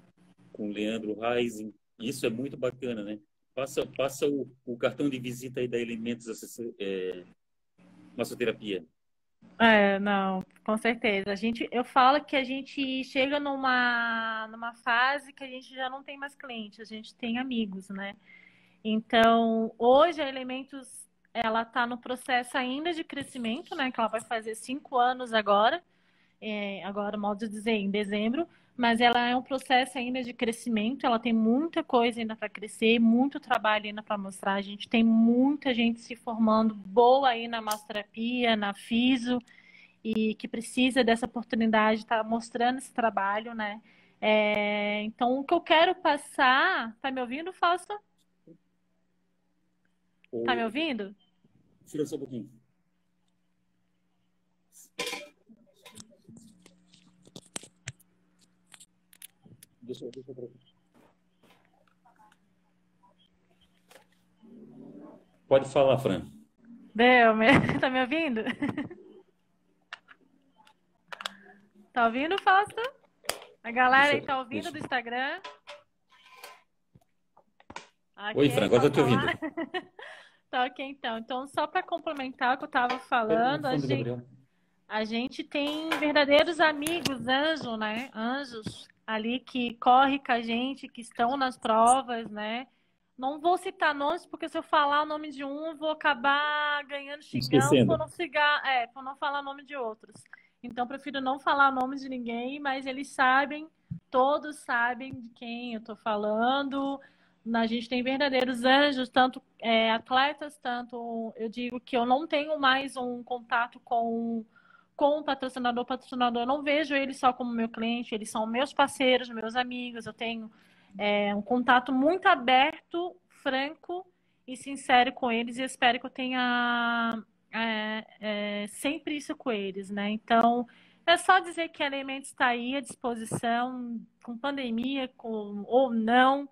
[0.53, 1.73] com o Leandro Reising.
[1.99, 3.19] Isso é muito bacana, né?
[3.61, 6.27] Passa, passa o, o cartão de visita aí da Elementos
[6.79, 7.25] é,
[8.17, 8.83] Massoterapia.
[9.59, 11.31] É, não, com certeza.
[11.31, 15.91] A gente, eu falo que a gente chega numa, numa fase que a gente já
[15.91, 18.17] não tem mais clientes, a gente tem amigos, né?
[18.83, 23.93] Então, hoje a Elementos, ela está no processo ainda de crescimento, né?
[23.93, 25.83] Que ela vai fazer cinco anos agora
[26.41, 28.49] é, agora, modo de dizer, em dezembro,
[28.81, 32.99] mas ela é um processo ainda de crescimento, ela tem muita coisa ainda para crescer,
[32.99, 34.55] muito trabalho ainda para mostrar.
[34.55, 39.39] A gente tem muita gente se formando boa aí na massoterapia, na FISO,
[40.03, 43.83] e que precisa dessa oportunidade de estar tá mostrando esse trabalho, né?
[44.18, 46.97] É, então, o que eu quero passar.
[47.03, 47.93] Tá me ouvindo, Fausto?
[50.47, 51.14] Tá me ouvindo?
[51.85, 52.60] Tira só um pouquinho.
[59.91, 60.53] Deixa deixa eu
[65.49, 66.30] Pode falar, Fran.
[66.95, 67.34] Deu,
[67.80, 68.43] tá me ouvindo?
[71.93, 72.80] Tá ouvindo, Fausto?
[73.64, 74.70] A galera aí tá ouvindo deixa.
[74.70, 75.41] do Instagram?
[78.16, 79.26] Okay, Oi, Fran, agora eu tô ouvindo.
[80.49, 81.18] tá ok, então.
[81.18, 84.24] Então, só para complementar o que eu estava falando, a gente,
[84.86, 88.09] a gente tem verdadeiros amigos, anjos, né?
[88.14, 92.69] Anjos ali que corre com a gente, que estão nas provas, né?
[93.19, 97.23] Não vou citar nomes, porque se eu falar o nome de um, vou acabar ganhando
[97.23, 100.15] xingão por não, cigar, é, por não falar o nome de outros.
[100.63, 103.69] Então, prefiro não falar o nome de ninguém, mas eles sabem,
[104.11, 107.01] todos sabem de quem eu estou falando.
[107.53, 112.59] A gente tem verdadeiros anjos, tanto é, atletas, tanto eu digo que eu não tenho
[112.61, 114.45] mais um contato com
[115.01, 115.87] com o patrocinador.
[115.87, 120.05] Patrocinador, eu não vejo ele só como meu cliente, eles são meus parceiros, meus amigos.
[120.05, 120.51] Eu tenho
[120.99, 124.07] é, um contato muito aberto, franco
[124.47, 127.19] e sincero com eles e espero que eu tenha
[127.51, 130.11] é, é, sempre isso com eles, né?
[130.11, 130.67] Então,
[131.07, 136.47] é só dizer que a Elementos está aí à disposição, com pandemia com, ou não.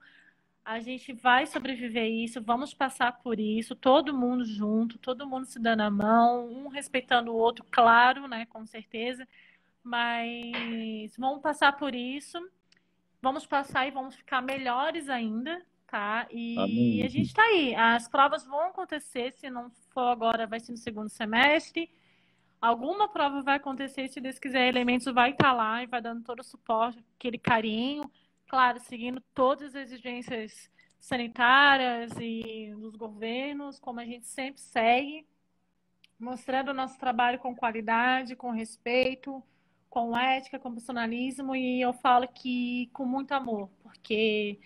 [0.69, 5.59] A gente vai sobreviver isso, vamos passar por isso, todo mundo junto, todo mundo se
[5.59, 9.27] dando a mão, um respeitando o outro, claro, né, com certeza.
[9.83, 12.39] Mas vamos passar por isso,
[13.23, 16.27] vamos passar e vamos ficar melhores ainda, tá?
[16.31, 17.03] E Amém.
[17.03, 17.75] a gente está aí.
[17.75, 21.91] As provas vão acontecer, se não for agora, vai ser no segundo semestre.
[22.61, 26.25] Alguma prova vai acontecer, se Deus quiser, Elementos vai estar tá lá e vai dando
[26.25, 28.03] todo o suporte, aquele carinho,
[28.49, 35.27] claro, seguindo todas as exigências sanitárias e dos governos, como a gente sempre segue,
[36.19, 39.43] mostrando o nosso trabalho com qualidade, com respeito,
[39.89, 44.59] com ética, com profissionalismo e eu falo que com muito amor, porque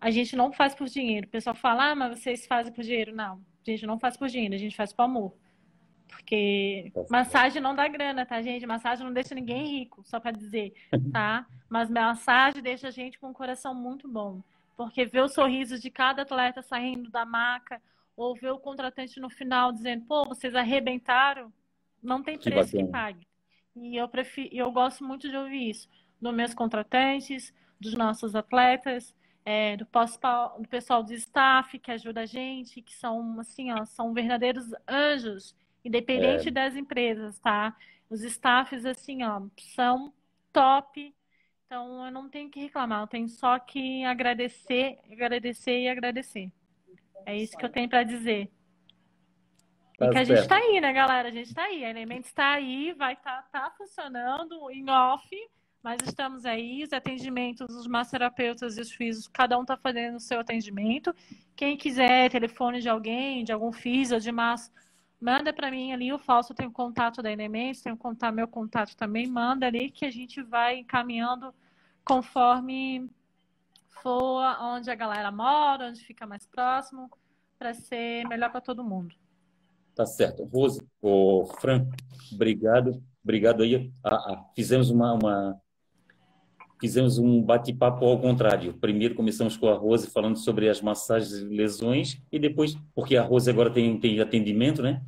[0.00, 1.26] a gente não faz por dinheiro.
[1.26, 3.14] O pessoal fala, ah, mas vocês fazem por dinheiro.
[3.14, 5.34] Não, a gente não faz por dinheiro, a gente faz por amor.
[6.08, 8.66] Porque massagem não dá grana, tá, gente?
[8.66, 10.72] Massagem não deixa ninguém rico, só para dizer,
[11.12, 11.46] tá?
[11.68, 14.42] Mas massagem deixa a gente com um coração muito bom.
[14.76, 17.80] Porque ver o sorriso de cada atleta saindo da maca,
[18.16, 21.52] ou ver o contratante no final dizendo, pô, vocês arrebentaram,
[22.02, 23.26] não tem preço que, que pague.
[23.74, 25.88] E eu, prefiro, eu gosto muito de ouvir isso
[26.20, 29.14] dos meus contratantes, dos nossos atletas,
[29.44, 34.12] é, do, do pessoal do staff que ajuda a gente, que são assim, ó, são
[34.12, 35.54] verdadeiros anjos
[35.86, 36.50] independente é.
[36.50, 37.76] das empresas, tá?
[38.10, 39.42] Os staffs, assim, ó,
[39.74, 40.12] são
[40.52, 41.14] top.
[41.66, 46.52] Então, eu não tenho que reclamar, eu tenho só que agradecer, agradecer e agradecer.
[47.26, 48.48] É isso que eu tenho para dizer.
[49.98, 51.28] Tá e que a gente está aí, né, galera?
[51.28, 51.84] A gente está aí.
[51.84, 55.28] A Elements está aí, vai estar tá, tá funcionando em off,
[55.82, 56.84] mas estamos aí.
[56.84, 61.12] Os atendimentos, os massoterapeutas e os físicos, cada um está fazendo o seu atendimento.
[61.56, 64.70] Quem quiser telefone de alguém, de algum físico, de massa,
[65.20, 68.96] manda para mim ali o falso, tem o contato da Elements, tem o meu contato
[68.96, 71.54] também, manda ali que a gente vai encaminhando
[72.04, 73.10] conforme
[74.02, 77.10] for onde a galera mora, onde fica mais próximo,
[77.58, 79.14] para ser melhor para todo mundo.
[79.94, 80.44] Tá certo.
[80.44, 81.88] Rose, o Fran,
[82.32, 83.02] obrigado.
[83.24, 83.92] Obrigado aí.
[84.04, 85.60] Ah, ah, fizemos uma, uma,
[86.80, 88.74] fizemos um bate-papo ao contrário.
[88.74, 93.22] Primeiro começamos com a Rose falando sobre as massagens e lesões e depois, porque a
[93.22, 95.02] Rose agora tem, tem atendimento, né?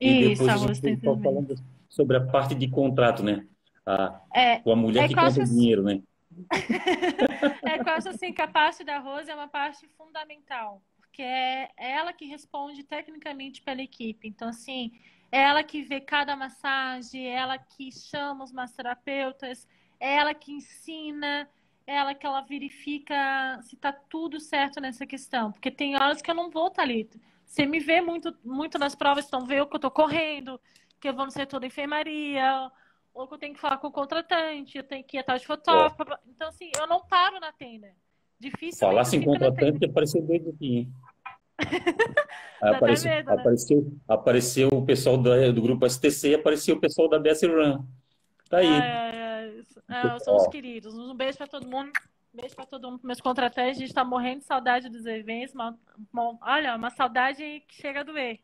[0.00, 1.54] E Isso, depois a, gente está falando
[1.88, 3.46] sobre a parte de contrato, né?
[3.86, 6.02] A, é, com a mulher é que conta assim, dinheiro, né?
[7.64, 12.12] é acho assim que a parte da Rose é uma parte fundamental, porque é ela
[12.12, 14.26] que responde tecnicamente pela equipe.
[14.26, 14.92] Então, assim,
[15.30, 19.68] é ela que vê cada massagem, é ela que chama os massoterapeutas,
[20.02, 21.48] é ela que ensina,
[21.86, 25.52] é ela que ela verifica se está tudo certo nessa questão.
[25.52, 27.16] Porque tem horas que eu não vou, Thalita.
[27.46, 30.60] Você me vê muito, muito nas provas, então vê o que eu estou correndo,
[30.98, 32.68] que eu vou no setor da enfermaria,
[33.14, 35.46] ou que eu tenho que falar com o contratante, eu tenho que ir atrás de
[35.46, 36.02] fotógrafo.
[36.02, 36.18] É.
[36.26, 37.92] Então, assim, eu não paro na tenda.
[38.40, 38.80] Difícil.
[38.80, 40.92] Falar sem contratante apareceu doido aqui, hein?
[42.60, 43.34] apareceu, medo, né?
[43.34, 47.84] apareceu, apareceu o pessoal do, do grupo STC e apareceu o pessoal da BS Run.
[48.48, 48.66] Tá aí.
[48.66, 49.11] É,
[50.20, 50.94] são os queridos.
[50.94, 51.92] Um beijo para todo mundo.
[52.34, 53.76] Um beijo para todo mundo, meus contratantes.
[53.76, 55.54] A gente está morrendo de saudade dos eventos.
[55.54, 55.78] Uma,
[56.12, 58.40] uma, olha, uma saudade que chega a doer.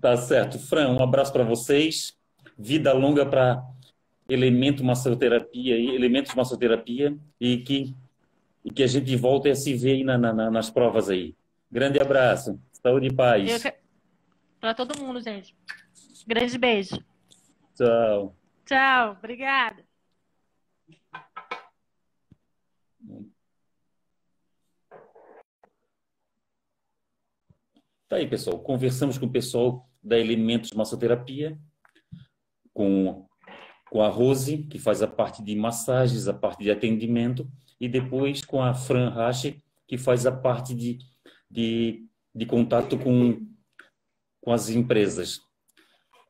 [0.00, 0.58] Tá certo.
[0.58, 2.16] Fran, um abraço para vocês.
[2.56, 3.64] Vida longa para
[4.28, 7.94] Elemento Massoterapia e Elementos Massoterapia e que,
[8.64, 11.34] e que a gente volte a se ver aí na, na, nas provas aí.
[11.70, 12.60] Grande abraço.
[12.72, 13.62] Saúde e paz.
[13.62, 13.74] Que...
[14.60, 15.56] Para todo mundo, gente.
[16.26, 17.02] Grande beijo.
[17.74, 18.34] Tchau.
[18.66, 19.12] Tchau.
[19.18, 19.87] Obrigada.
[28.08, 28.58] Tá aí, pessoal.
[28.60, 31.58] Conversamos com o pessoal da Elementos Massoterapia,
[32.72, 33.26] com,
[33.90, 37.46] com a Rose, que faz a parte de massagens, a parte de atendimento,
[37.78, 40.98] e depois com a Fran Rache, que faz a parte de,
[41.50, 43.46] de, de contato com,
[44.40, 45.40] com as empresas.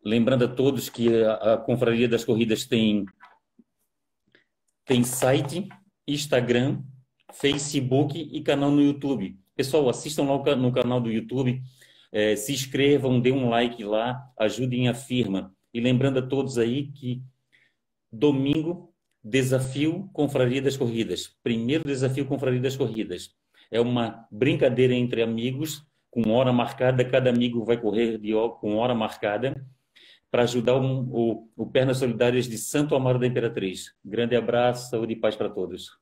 [0.04, 3.04] Lembrando a todos que a, a Confraria das Corridas tem,
[4.84, 5.68] tem site,
[6.08, 6.82] Instagram,
[7.32, 9.38] Facebook e canal no YouTube.
[9.54, 11.62] Pessoal, assistam lá no canal do YouTube,
[12.10, 15.54] é, se inscrevam, dê um like lá, ajudem a firma.
[15.72, 17.22] E lembrando a todos aí que
[18.10, 18.92] domingo,
[19.22, 21.36] desafio Confraria das Corridas.
[21.42, 23.34] Primeiro desafio Confraria das Corridas.
[23.70, 28.94] É uma brincadeira entre amigos, com hora marcada, cada amigo vai correr de, com hora
[28.94, 29.62] marcada,
[30.30, 33.94] para ajudar o, o, o Pernas Solidárias de Santo Amaro da Imperatriz.
[34.04, 35.98] Grande abraço, saúde e paz para todos.